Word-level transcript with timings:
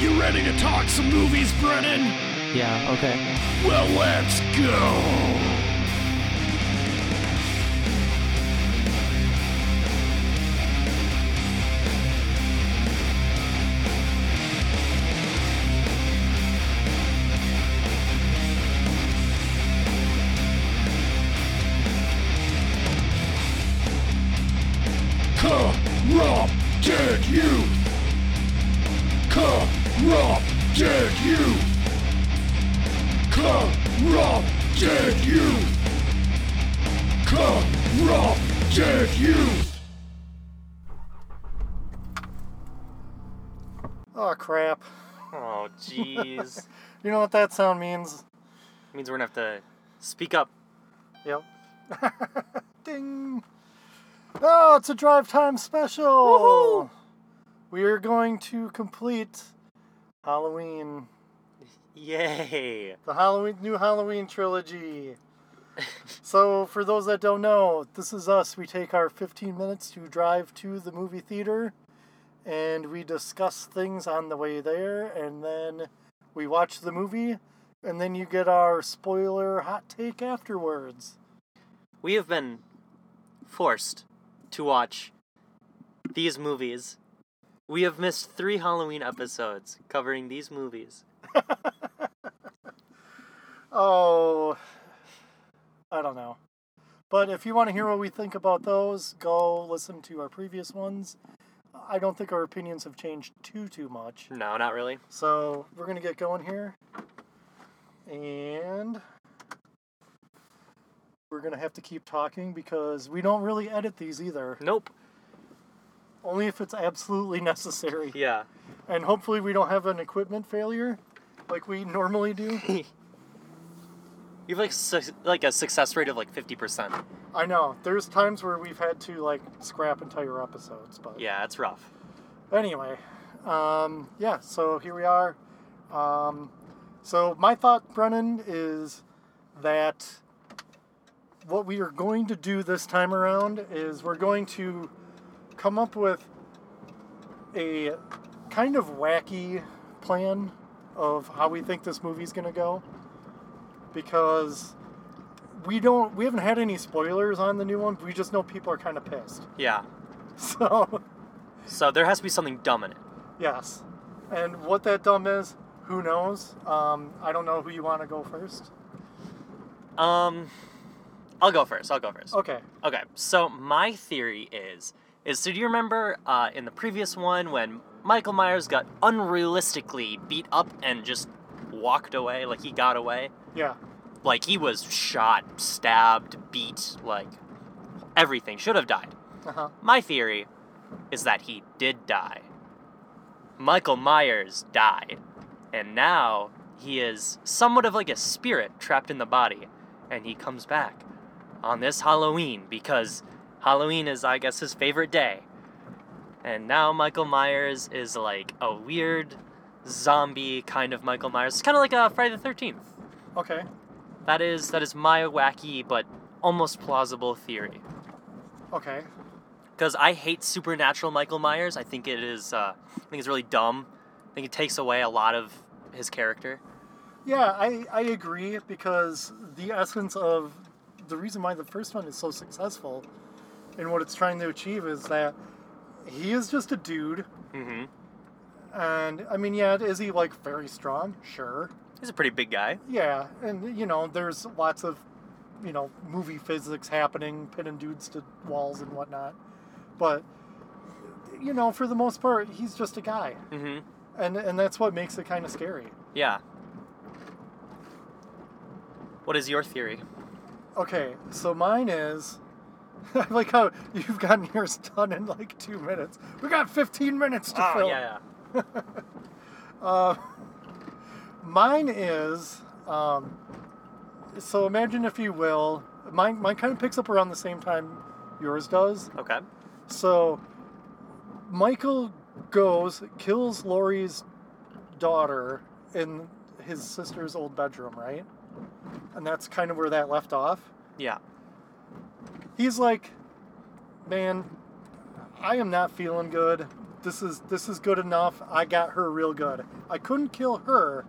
You 0.00 0.18
ready 0.18 0.42
to 0.44 0.56
talk 0.56 0.88
some 0.88 1.10
movies, 1.10 1.52
Brennan? 1.60 2.00
Yeah, 2.56 2.90
okay. 2.92 3.20
Well, 3.68 3.86
let's 3.98 4.40
go. 4.56 5.39
Jeez. 46.04 46.66
You 47.02 47.10
know 47.10 47.20
what 47.20 47.30
that 47.30 47.54
sound 47.54 47.80
means? 47.80 48.24
It 48.92 48.96
means 48.96 49.08
we're 49.08 49.16
gonna 49.16 49.24
have 49.24 49.34
to 49.34 49.62
speak 50.00 50.34
up. 50.34 50.50
Yep. 51.24 51.42
Ding. 52.84 53.42
Oh, 54.42 54.76
it's 54.76 54.90
a 54.90 54.94
drive 54.94 55.26
time 55.26 55.56
special. 55.56 56.90
We 57.70 57.84
are 57.84 57.98
going 57.98 58.38
to 58.38 58.68
complete 58.70 59.44
Halloween, 60.24 61.08
Yay! 61.94 62.96
the 63.06 63.14
Halloween 63.14 63.56
new 63.62 63.78
Halloween 63.78 64.26
trilogy. 64.26 65.16
so, 66.22 66.66
for 66.66 66.84
those 66.84 67.06
that 67.06 67.20
don't 67.20 67.40
know, 67.40 67.86
this 67.94 68.12
is 68.12 68.28
us. 68.28 68.56
We 68.56 68.66
take 68.66 68.92
our 68.92 69.08
15 69.08 69.56
minutes 69.56 69.90
to 69.92 70.00
drive 70.00 70.52
to 70.54 70.78
the 70.78 70.92
movie 70.92 71.20
theater 71.20 71.72
and 72.44 72.86
we 72.86 73.04
discuss 73.04 73.66
things 73.66 74.06
on 74.06 74.28
the 74.28 74.36
way 74.36 74.60
there 74.60 75.06
and 75.06 75.42
then 75.44 75.86
we 76.34 76.46
watch 76.46 76.80
the 76.80 76.92
movie 76.92 77.38
and 77.82 78.00
then 78.00 78.14
you 78.14 78.26
get 78.26 78.48
our 78.48 78.82
spoiler 78.82 79.60
hot 79.60 79.88
take 79.88 80.22
afterwards. 80.22 81.18
We 82.02 82.14
have 82.14 82.28
been 82.28 82.60
forced 83.46 84.04
to 84.52 84.64
watch 84.64 85.12
these 86.14 86.38
movies. 86.38 86.96
We 87.68 87.82
have 87.82 87.98
missed 87.98 88.32
three 88.32 88.58
Halloween 88.58 89.02
episodes 89.02 89.78
covering 89.88 90.28
these 90.28 90.50
movies. 90.50 91.04
Oh, 93.72 94.56
I 95.92 96.02
don't 96.02 96.16
know. 96.16 96.36
But 97.08 97.30
if 97.30 97.46
you 97.46 97.54
want 97.54 97.68
to 97.68 97.72
hear 97.72 97.86
what 97.86 97.98
we 97.98 98.08
think 98.08 98.34
about 98.34 98.62
those, 98.64 99.14
go 99.18 99.64
listen 99.64 100.02
to 100.02 100.20
our 100.20 100.28
previous 100.28 100.72
ones. 100.72 101.16
I 101.90 101.98
don't 101.98 102.16
think 102.16 102.30
our 102.30 102.44
opinions 102.44 102.84
have 102.84 102.94
changed 102.94 103.32
too 103.42 103.68
too 103.68 103.88
much. 103.88 104.28
No, 104.30 104.56
not 104.56 104.74
really. 104.74 104.98
So 105.08 105.66
we're 105.76 105.86
gonna 105.86 106.00
get 106.00 106.16
going 106.16 106.44
here, 106.44 106.76
and 108.08 109.00
we're 111.30 111.40
gonna 111.40 111.58
have 111.58 111.72
to 111.72 111.80
keep 111.80 112.04
talking 112.04 112.52
because 112.52 113.08
we 113.08 113.20
don't 113.20 113.42
really 113.42 113.68
edit 113.68 113.96
these 113.96 114.22
either. 114.22 114.56
Nope. 114.60 114.88
Only 116.22 116.46
if 116.46 116.60
it's 116.60 116.74
absolutely 116.74 117.40
necessary. 117.52 118.12
Yeah. 118.14 118.44
And 118.88 119.04
hopefully 119.04 119.40
we 119.40 119.52
don't 119.52 119.68
have 119.68 119.86
an 119.86 119.98
equipment 119.98 120.46
failure, 120.46 120.96
like 121.48 121.66
we 121.66 121.84
normally 121.84 122.34
do. 122.34 122.60
You've 124.46 124.58
like 124.58 124.72
su- 124.72 125.12
like 125.24 125.42
a 125.42 125.50
success 125.50 125.96
rate 125.96 126.08
of 126.08 126.16
like 126.16 126.32
fifty 126.32 126.54
percent. 126.54 126.94
I 127.34 127.46
know. 127.46 127.76
There's 127.82 128.08
times 128.08 128.42
where 128.42 128.58
we've 128.58 128.78
had 128.78 129.00
to 129.02 129.22
like 129.22 129.40
scrap 129.60 130.02
entire 130.02 130.42
episodes, 130.42 130.98
but 130.98 131.18
Yeah, 131.20 131.44
it's 131.44 131.58
rough. 131.58 131.92
anyway, 132.52 132.96
um, 133.46 134.08
yeah. 134.18 134.40
So 134.40 134.78
here 134.78 134.94
we 134.94 135.04
are. 135.04 135.36
Um, 135.92 136.50
so 137.02 137.34
my 137.38 137.54
thought, 137.54 137.94
Brennan, 137.94 138.42
is 138.46 139.02
that 139.62 140.20
what 141.46 141.66
we 141.66 141.80
are 141.80 141.90
going 141.90 142.26
to 142.26 142.36
do 142.36 142.62
this 142.62 142.86
time 142.86 143.14
around 143.14 143.64
is 143.72 144.02
we're 144.02 144.14
going 144.16 144.46
to 144.46 144.90
come 145.56 145.78
up 145.78 145.96
with 145.96 146.24
a 147.54 147.92
kind 148.50 148.76
of 148.76 148.98
wacky 148.98 149.62
plan 150.00 150.52
of 150.96 151.28
how 151.28 151.48
we 151.48 151.62
think 151.62 151.82
this 151.82 152.02
movie's 152.02 152.32
going 152.32 152.44
to 152.46 152.52
go 152.52 152.82
because 153.92 154.74
we 155.66 155.80
don't 155.80 156.14
we 156.16 156.24
haven't 156.24 156.40
had 156.40 156.58
any 156.58 156.76
spoilers 156.76 157.38
on 157.38 157.58
the 157.58 157.64
new 157.64 157.78
one 157.78 157.96
we 158.04 158.12
just 158.12 158.32
know 158.32 158.42
people 158.42 158.72
are 158.72 158.78
kind 158.78 158.96
of 158.96 159.04
pissed 159.04 159.46
Yeah. 159.58 159.82
so 160.36 161.00
So 161.66 161.90
there 161.90 162.04
has 162.06 162.18
to 162.18 162.22
be 162.22 162.28
something 162.30 162.58
dumb 162.58 162.84
in 162.84 162.92
it. 162.92 162.96
Yes. 163.38 163.82
And 164.30 164.62
what 164.64 164.82
that 164.84 165.02
dumb 165.02 165.26
is, 165.26 165.56
who 165.84 166.02
knows? 166.02 166.54
Um, 166.66 167.12
I 167.22 167.32
don't 167.32 167.44
know 167.44 167.62
who 167.62 167.70
you 167.70 167.82
want 167.82 168.00
to 168.00 168.06
go 168.06 168.22
first. 168.24 168.70
Um, 169.98 170.48
I'll 171.42 171.52
go 171.52 171.64
first. 171.64 171.90
I'll 171.90 172.00
go 172.00 172.12
first. 172.12 172.34
Okay. 172.34 172.58
Okay, 172.84 173.02
so 173.14 173.48
my 173.48 173.92
theory 173.92 174.48
is 174.52 174.94
is 175.24 175.38
so 175.38 175.52
do 175.52 175.58
you 175.58 175.66
remember 175.66 176.16
uh, 176.26 176.50
in 176.54 176.64
the 176.64 176.70
previous 176.70 177.16
one 177.16 177.50
when 177.50 177.80
Michael 178.02 178.32
Myers 178.32 178.66
got 178.68 178.86
unrealistically 179.02 180.26
beat 180.28 180.46
up 180.50 180.68
and 180.82 181.04
just 181.04 181.28
walked 181.70 182.14
away, 182.14 182.46
like 182.46 182.62
he 182.62 182.72
got 182.72 182.96
away, 182.96 183.28
Yeah. 183.54 183.74
Like 184.22 184.44
he 184.44 184.58
was 184.58 184.82
shot, 184.82 185.60
stabbed, 185.60 186.36
beat, 186.50 186.96
like 187.04 187.28
everything 188.16 188.58
should 188.58 188.76
have 188.76 188.86
died. 188.86 189.14
Uh 189.46 189.52
huh. 189.52 189.68
My 189.80 190.00
theory 190.00 190.46
is 191.10 191.24
that 191.24 191.42
he 191.42 191.62
did 191.78 192.06
die. 192.06 192.42
Michael 193.58 193.96
Myers 193.96 194.64
died, 194.72 195.18
and 195.72 195.94
now 195.94 196.50
he 196.78 197.00
is 197.00 197.38
somewhat 197.44 197.84
of 197.84 197.94
like 197.94 198.10
a 198.10 198.16
spirit 198.16 198.72
trapped 198.78 199.10
in 199.10 199.18
the 199.18 199.26
body, 199.26 199.68
and 200.10 200.24
he 200.24 200.34
comes 200.34 200.66
back 200.66 201.02
on 201.62 201.80
this 201.80 202.00
Halloween 202.00 202.62
because 202.68 203.22
Halloween 203.60 204.08
is, 204.08 204.24
I 204.24 204.38
guess, 204.38 204.60
his 204.60 204.74
favorite 204.74 205.10
day. 205.10 205.40
And 206.42 206.66
now 206.66 206.92
Michael 206.92 207.26
Myers 207.26 207.88
is 207.92 208.16
like 208.16 208.54
a 208.60 208.74
weird 208.74 209.36
zombie 209.86 210.62
kind 210.62 210.94
of 210.94 211.04
Michael 211.04 211.28
Myers. 211.28 211.54
It's 211.54 211.62
kind 211.62 211.76
of 211.76 211.80
like 211.80 211.92
a 211.92 212.08
Friday 212.08 212.34
the 212.34 212.40
Thirteenth. 212.42 212.80
Okay. 213.36 213.62
That 214.26 214.40
is 214.40 214.70
that 214.70 214.82
is 214.82 214.94
my 214.94 215.22
wacky 215.22 215.86
but 215.86 216.06
almost 216.42 216.80
plausible 216.80 217.34
theory. 217.34 217.80
Okay. 218.72 219.02
because 219.76 219.94
I 219.96 220.12
hate 220.12 220.44
supernatural 220.44 221.10
Michael 221.12 221.38
Myers. 221.38 221.76
I 221.76 221.82
think 221.82 222.06
it 222.08 222.22
is. 222.22 222.52
Uh, 222.52 222.74
I 222.96 223.00
think 223.10 223.18
it's 223.20 223.28
really 223.28 223.42
dumb. 223.42 223.86
I 224.30 224.34
think 224.34 224.44
it 224.46 224.52
takes 224.52 224.78
away 224.78 225.02
a 225.02 225.08
lot 225.08 225.34
of 225.34 225.52
his 225.92 226.10
character. 226.10 226.60
Yeah, 227.26 227.50
I, 227.52 227.84
I 227.92 228.02
agree 228.02 228.58
because 228.66 229.32
the 229.56 229.72
essence 229.72 230.16
of 230.16 230.52
the 231.08 231.16
reason 231.16 231.42
why 231.42 231.54
the 231.54 231.64
first 231.64 231.94
one 231.94 232.06
is 232.06 232.16
so 232.16 232.30
successful 232.30 233.04
and 233.78 233.90
what 233.90 234.02
it's 234.02 234.14
trying 234.14 234.38
to 234.40 234.48
achieve 234.48 234.86
is 234.86 235.02
that 235.04 235.34
he 236.06 236.32
is 236.32 236.48
just 236.48 236.72
a 236.72 236.76
dude. 236.76 237.24
Mm-hmm. 237.54 237.84
And 238.80 239.26
I 239.30 239.36
mean, 239.36 239.54
yeah, 239.54 239.74
is 239.76 239.98
he 239.98 240.10
like 240.12 240.32
very 240.42 240.68
strong? 240.68 241.16
Sure. 241.22 241.70
He's 242.00 242.08
a 242.08 242.12
pretty 242.12 242.30
big 242.30 242.50
guy. 242.50 242.78
Yeah, 242.88 243.26
and 243.42 243.78
you 243.78 243.86
know, 243.86 244.06
there's 244.06 244.46
lots 244.56 244.84
of, 244.84 244.98
you 245.64 245.72
know, 245.72 245.90
movie 246.08 246.38
physics 246.38 246.88
happening, 246.88 247.48
pinning 247.54 247.76
dudes 247.76 248.08
to 248.10 248.22
walls 248.48 248.80
and 248.80 248.92
whatnot. 248.92 249.34
But, 249.98 250.22
you 251.40 251.52
know, 251.52 251.72
for 251.72 251.86
the 251.86 251.94
most 251.94 252.22
part, 252.22 252.48
he's 252.50 252.74
just 252.74 252.96
a 252.96 253.00
guy, 253.02 253.36
Mm-hmm. 253.50 253.80
and 254.20 254.36
and 254.36 254.58
that's 254.58 254.80
what 254.80 254.94
makes 254.94 255.18
it 255.18 255.26
kind 255.26 255.44
of 255.44 255.50
scary. 255.50 255.88
Yeah. 256.14 256.38
What 259.24 259.36
is 259.36 259.48
your 259.48 259.62
theory? 259.62 260.00
Okay, 260.76 261.14
so 261.30 261.52
mine 261.54 261.88
is, 261.88 262.38
I 263.14 263.26
like 263.30 263.50
how 263.52 263.70
you've 263.94 264.18
gotten 264.18 264.48
yours 264.54 264.78
done 264.96 265.12
in 265.12 265.26
like 265.26 265.58
two 265.58 265.78
minutes. 265.78 266.18
We 266.42 266.48
got 266.48 266.70
15 266.70 267.18
minutes 267.18 267.52
to 267.52 267.62
Oh 267.64 267.72
fill. 267.74 267.88
yeah, 267.88 268.18
yeah. 268.54 268.62
Uh, 269.82 270.14
mine 271.50 271.88
is, 271.88 272.62
um, 272.86 273.36
so 274.38 274.66
imagine 274.66 275.04
if 275.04 275.18
you 275.18 275.32
will, 275.32 275.82
mine 276.10 276.40
mine 276.40 276.56
kind 276.56 276.72
of 276.72 276.78
picks 276.78 276.96
up 276.98 277.08
around 277.08 277.28
the 277.28 277.36
same 277.36 277.60
time 277.60 277.98
yours 278.40 278.66
does. 278.66 279.10
Okay. 279.18 279.38
So 279.88 280.40
Michael 281.50 282.12
goes, 282.50 283.02
kills 283.18 283.64
Laurie's 283.64 284.24
daughter 284.98 285.62
in 285.94 286.28
his 286.64 286.82
sister's 286.82 287.34
old 287.34 287.56
bedroom, 287.56 287.94
right? 287.98 288.24
And 289.14 289.26
that's 289.26 289.48
kind 289.48 289.70
of 289.70 289.76
where 289.76 289.90
that 289.90 290.08
left 290.08 290.32
off. 290.32 290.60
Yeah. 290.96 291.18
He's 292.56 292.78
like, 292.78 293.10
man, 294.08 294.44
I 295.40 295.56
am 295.56 295.70
not 295.70 295.90
feeling 295.90 296.30
good. 296.30 296.66
this 297.02 297.22
is 297.22 297.40
this 297.50 297.68
is 297.68 297.78
good 297.80 297.98
enough. 297.98 298.42
I 298.50 298.64
got 298.64 298.90
her 298.90 299.10
real 299.10 299.32
good. 299.32 299.64
I 299.88 299.98
couldn't 299.98 300.32
kill 300.32 300.58
her, 300.58 301.04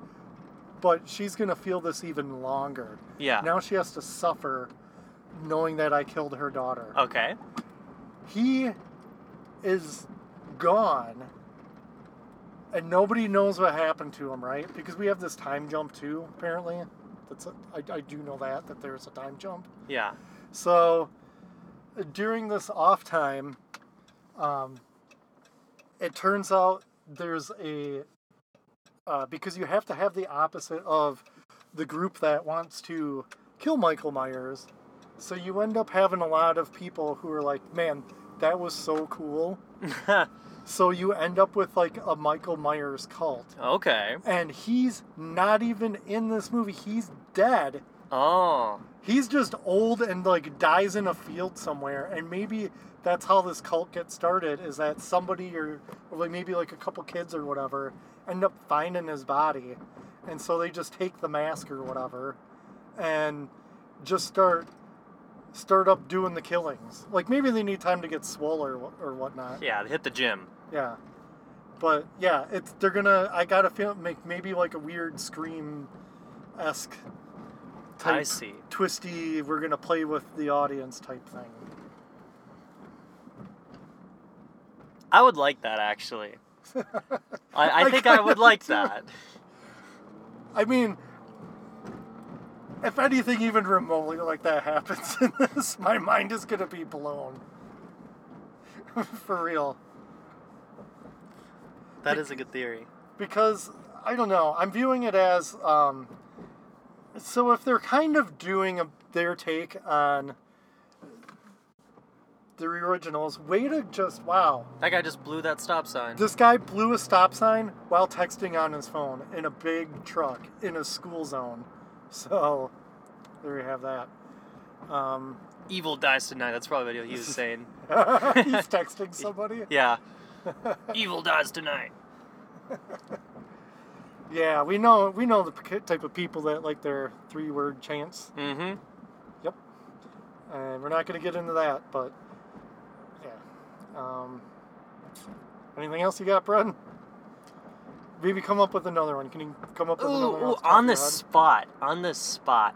but 0.82 1.08
she's 1.08 1.36
gonna 1.36 1.56
feel 1.56 1.80
this 1.80 2.04
even 2.04 2.42
longer. 2.42 3.00
Yeah. 3.18 3.42
Now 3.42 3.60
she 3.60 3.76
has 3.76 3.92
to 3.94 4.02
suffer 4.02 4.70
knowing 5.44 5.78
that 5.78 5.94
I 5.94 6.04
killed 6.04 6.36
her 6.36 6.50
daughter. 6.50 6.94
Okay. 6.98 7.36
He 8.28 8.72
is 9.64 10.08
gone. 10.58 11.24
And 12.74 12.90
nobody 12.90 13.28
knows 13.28 13.60
what 13.60 13.74
happened 13.74 14.14
to 14.14 14.32
him, 14.32 14.44
right? 14.44 14.74
Because 14.76 14.96
we 14.96 15.06
have 15.08 15.20
this 15.20 15.36
time 15.36 15.70
jump 15.70 15.94
too, 15.94 16.28
apparently. 16.38 16.82
That's 17.30 17.46
a, 17.46 17.54
I, 17.76 17.98
I 17.98 18.02
do 18.02 18.18
know 18.18 18.38
that 18.38 18.68
that 18.68 18.82
there's 18.82 19.08
a 19.08 19.12
time 19.12 19.38
jump. 19.38 19.68
Yeah. 19.88 20.14
So 20.52 21.10
during 22.14 22.48
this 22.48 22.70
off 22.70 23.04
time, 23.04 23.58
um, 24.38 24.76
it 26.00 26.16
turns 26.16 26.52
out 26.52 26.84
there's 27.08 27.52
a 27.62 28.04
uh, 29.08 29.26
because 29.26 29.58
you 29.58 29.66
have 29.66 29.86
to 29.86 29.94
have 29.96 30.14
the 30.14 30.28
opposite 30.28 30.84
of 30.86 31.24
the 31.74 31.86
group 31.86 32.20
that 32.20 32.46
wants 32.46 32.82
to 32.82 33.26
kill 33.60 33.78
Michael 33.78 34.12
Myers. 34.12 34.68
So 35.18 35.36
you 35.36 35.62
end 35.62 35.78
up 35.78 35.90
having 35.90 36.22
a 36.22 36.28
lot 36.28 36.58
of 36.58 36.74
people 36.74 37.16
who 37.16 37.32
are 37.32 37.42
like, 37.42 37.62
"Man, 37.74 38.04
that 38.40 38.60
was 38.60 38.74
so 38.74 39.08
cool." 39.08 39.60
So 40.64 40.92
you 40.92 41.14
end 41.14 41.40
up 41.40 41.56
with 41.56 41.76
like 41.76 41.98
a 42.06 42.16
Michael 42.16 42.58
Myers 42.58 43.08
cult. 43.08 43.46
okay. 43.60 44.16
And 44.26 44.52
he's 44.52 45.04
not 45.18 45.62
even 45.62 45.98
in 46.08 46.30
this 46.30 46.52
movie. 46.52 46.72
He's 46.72 47.12
dead. 47.34 47.82
Oh. 48.12 48.82
He's 49.02 49.28
just 49.28 49.56
old 49.66 50.02
and 50.02 50.26
like 50.26 50.60
dies 50.60 50.96
in 50.96 51.08
a 51.08 51.14
field 51.14 51.58
somewhere. 51.58 52.06
And 52.06 52.30
maybe 52.30 52.70
that's 53.04 53.26
how 53.26 53.42
this 53.42 53.62
cult 53.62 53.92
gets 53.92 54.14
started 54.14 54.60
is 54.60 54.78
that 54.78 55.02
somebody 55.02 55.56
or, 55.56 55.82
or 56.12 56.18
like 56.18 56.32
maybe 56.32 56.54
like 56.54 56.72
a 56.72 56.76
couple 56.76 57.04
kids 57.04 57.34
or 57.34 57.46
whatever 57.46 57.94
end 58.28 58.44
up 58.44 58.54
finding 58.68 59.08
his 59.08 59.24
body. 59.24 59.76
And 60.28 60.40
so 60.40 60.58
they 60.60 60.70
just 60.70 60.94
take 60.94 61.20
the 61.20 61.30
mask 61.30 61.72
or 61.72 61.82
whatever 61.82 62.36
and 62.98 63.50
just 64.04 64.28
start 64.28 64.68
start 65.54 65.88
up 65.88 66.08
doing 66.08 66.34
the 66.34 66.42
killings. 66.42 67.08
Like 67.12 67.30
maybe 67.30 67.50
they 67.50 67.64
need 67.64 67.82
time 67.82 68.02
to 68.02 68.08
get 68.08 68.26
swole 68.26 68.64
or, 68.64 68.76
or 69.02 69.14
whatnot. 69.14 69.64
Yeah. 69.64 69.86
Hit 69.88 70.04
the 70.04 70.10
gym. 70.10 70.48
Yeah. 70.72 70.96
But 71.80 72.06
yeah, 72.20 72.46
it's 72.52 72.74
they're 72.74 72.92
gonna. 72.92 73.28
I 73.34 73.46
gotta 73.46 73.72
feel 73.72 73.96
make 73.96 74.24
maybe 74.24 74.54
like 74.54 74.76
a 74.76 74.80
weird 74.80 75.20
scream 75.20 75.88
esque 76.60 76.96
type 78.02 78.14
I 78.22 78.24
see. 78.24 78.54
twisty. 78.70 79.42
We're 79.42 79.60
gonna 79.62 79.78
play 79.78 80.06
with 80.06 80.24
the 80.38 80.50
audience 80.50 81.00
type 81.00 81.26
thing. 81.30 81.52
I 85.12 85.22
would 85.22 85.38
like 85.38 85.62
that 85.62 85.80
actually. 85.80 86.36
I, 86.76 86.84
I 87.54 87.84
I 87.86 87.92
think 87.92 88.08
I 88.08 88.20
would 88.22 88.40
like 88.40 88.62
do. 88.62 88.68
that. 88.74 89.04
I 90.56 90.66
mean, 90.66 90.98
if 92.84 92.98
anything 93.00 93.42
even 93.42 93.66
remotely 93.66 94.18
like 94.18 94.44
that 94.44 94.64
happens 94.64 95.18
in 95.22 95.34
this, 95.40 95.80
my 95.80 95.98
mind 95.98 96.32
is 96.32 96.46
gonna 96.46 96.68
be 96.68 96.84
blown. 96.84 97.40
For 99.26 99.44
real. 99.44 99.78
That 102.04 102.18
is 102.18 102.32
a 102.32 102.36
good 102.36 102.52
theory. 102.52 102.88
because 103.18 103.70
I 104.04 104.16
don't 104.16 104.30
know. 104.30 104.56
I'm 104.58 104.72
viewing 104.72 105.04
it 105.04 105.14
as 105.14 105.56
um, 105.64 106.08
so 107.22 107.52
if 107.52 107.64
they're 107.64 107.80
kind 107.80 108.16
of 108.16 108.38
doing 108.38 108.80
a, 108.80 108.88
their 109.12 109.36
take 109.36 109.78
on 109.86 110.36
the 112.58 112.66
originals, 112.66 113.40
way 113.40 113.68
to 113.68 113.84
just 113.92 114.24
wow. 114.24 114.66
That 114.80 114.90
guy 114.92 115.02
just 115.02 115.24
blew 115.24 115.42
that 115.42 115.60
stop 115.60 115.88
sign. 115.88 116.16
This 116.18 116.36
guy 116.36 116.58
blew 116.58 116.94
a 116.94 116.98
stop 117.00 117.34
sign 117.34 117.70
while 117.90 118.08
texting 118.08 118.60
on 118.60 118.74
his 118.74 118.88
phone 118.88 119.24
in 119.36 119.46
a 119.46 119.50
big 119.50 120.06
truck 120.06 120.48
in 120.62 120.76
a 120.78 120.84
school 120.84 121.26
zone. 121.26 121.66
So 122.10 122.70
there 123.44 123.58
you 123.58 123.66
have 123.66 123.82
that. 123.82 124.08
Um, 124.90 125.38
Evil 125.70 125.96
dies 125.96 126.28
tonight. 126.28 126.52
That's 126.52 126.68
probably 126.68 126.98
what 126.98 127.08
he 127.08 127.14
was 127.14 127.26
saying. 127.36 127.66
he's 127.88 127.96
texting 128.68 129.14
somebody. 129.16 129.62
Yeah. 129.70 129.98
Evil 130.94 131.22
dies 131.22 131.52
tonight. 131.52 131.92
Yeah, 134.32 134.64
we 134.64 134.78
know 134.78 135.10
we 135.10 135.26
know 135.26 135.44
the 135.44 135.80
type 135.82 136.04
of 136.04 136.14
people 136.14 136.42
that 136.44 136.64
like 136.64 136.82
their 136.82 137.12
three 137.30 137.52
word 137.52 137.82
chants. 137.82 138.32
Mm-hmm. 138.38 138.78
Yep. 139.44 139.56
And 140.54 140.82
we're 140.82 140.90
not 140.90 141.06
going 141.06 141.20
to 141.20 141.24
get 141.24 141.36
into 141.36 141.54
that, 141.54 141.92
but 141.92 142.14
yeah. 143.24 144.00
Um, 144.00 144.42
anything 145.78 146.02
else 146.02 146.20
you 146.20 146.26
got, 146.26 146.46
Brad? 146.46 146.74
Maybe 148.24 148.40
come 148.40 148.60
up 148.60 148.74
with 148.74 148.86
another 148.86 149.18
one. 149.18 149.30
Can 149.30 149.42
you 149.42 149.56
come 149.76 149.90
up 149.90 150.02
with 150.02 150.12
Ooh, 150.12 150.16
another 150.16 150.32
one? 150.34 150.44
ooh, 150.44 150.54
off 150.54 150.62
the 150.62 150.64
top 150.64 150.74
on 150.74 150.86
the 150.88 150.96
spot. 150.96 151.68
On 151.82 152.02
the 152.02 152.14
spot. 152.14 152.76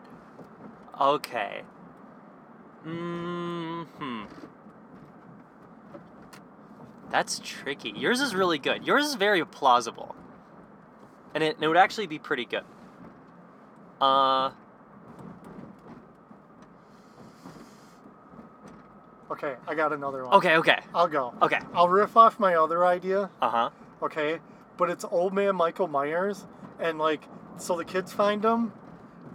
Okay. 0.99 1.61
Hmm. 2.83 3.83
That's 7.11 7.39
tricky. 7.43 7.93
Yours 7.95 8.19
is 8.19 8.35
really 8.35 8.57
good. 8.57 8.85
Yours 8.85 9.05
is 9.05 9.15
very 9.15 9.45
plausible. 9.45 10.15
And 11.35 11.43
it, 11.43 11.57
it 11.61 11.67
would 11.67 11.77
actually 11.77 12.07
be 12.07 12.17
pretty 12.17 12.45
good. 12.45 12.63
Uh, 14.01 14.49
Okay, 19.31 19.55
I 19.67 19.73
got 19.73 19.91
another 19.91 20.23
one. 20.23 20.35
okay, 20.35 20.55
okay. 20.57 20.79
I'll 20.93 21.07
go. 21.07 21.33
Okay. 21.41 21.59
I'll 21.73 21.89
riff 21.89 22.15
off 22.15 22.39
my 22.39 22.55
other 22.55 22.85
idea, 22.85 23.29
Uh 23.41 23.49
huh. 23.49 23.69
okay? 24.03 24.39
But 24.77 24.91
it's 24.91 25.03
old 25.03 25.33
man 25.33 25.55
Michael 25.55 25.87
Myers, 25.87 26.45
and 26.79 26.99
like, 26.99 27.23
so 27.57 27.75
the 27.75 27.83
kids 27.85 28.13
find 28.13 28.45
him, 28.45 28.71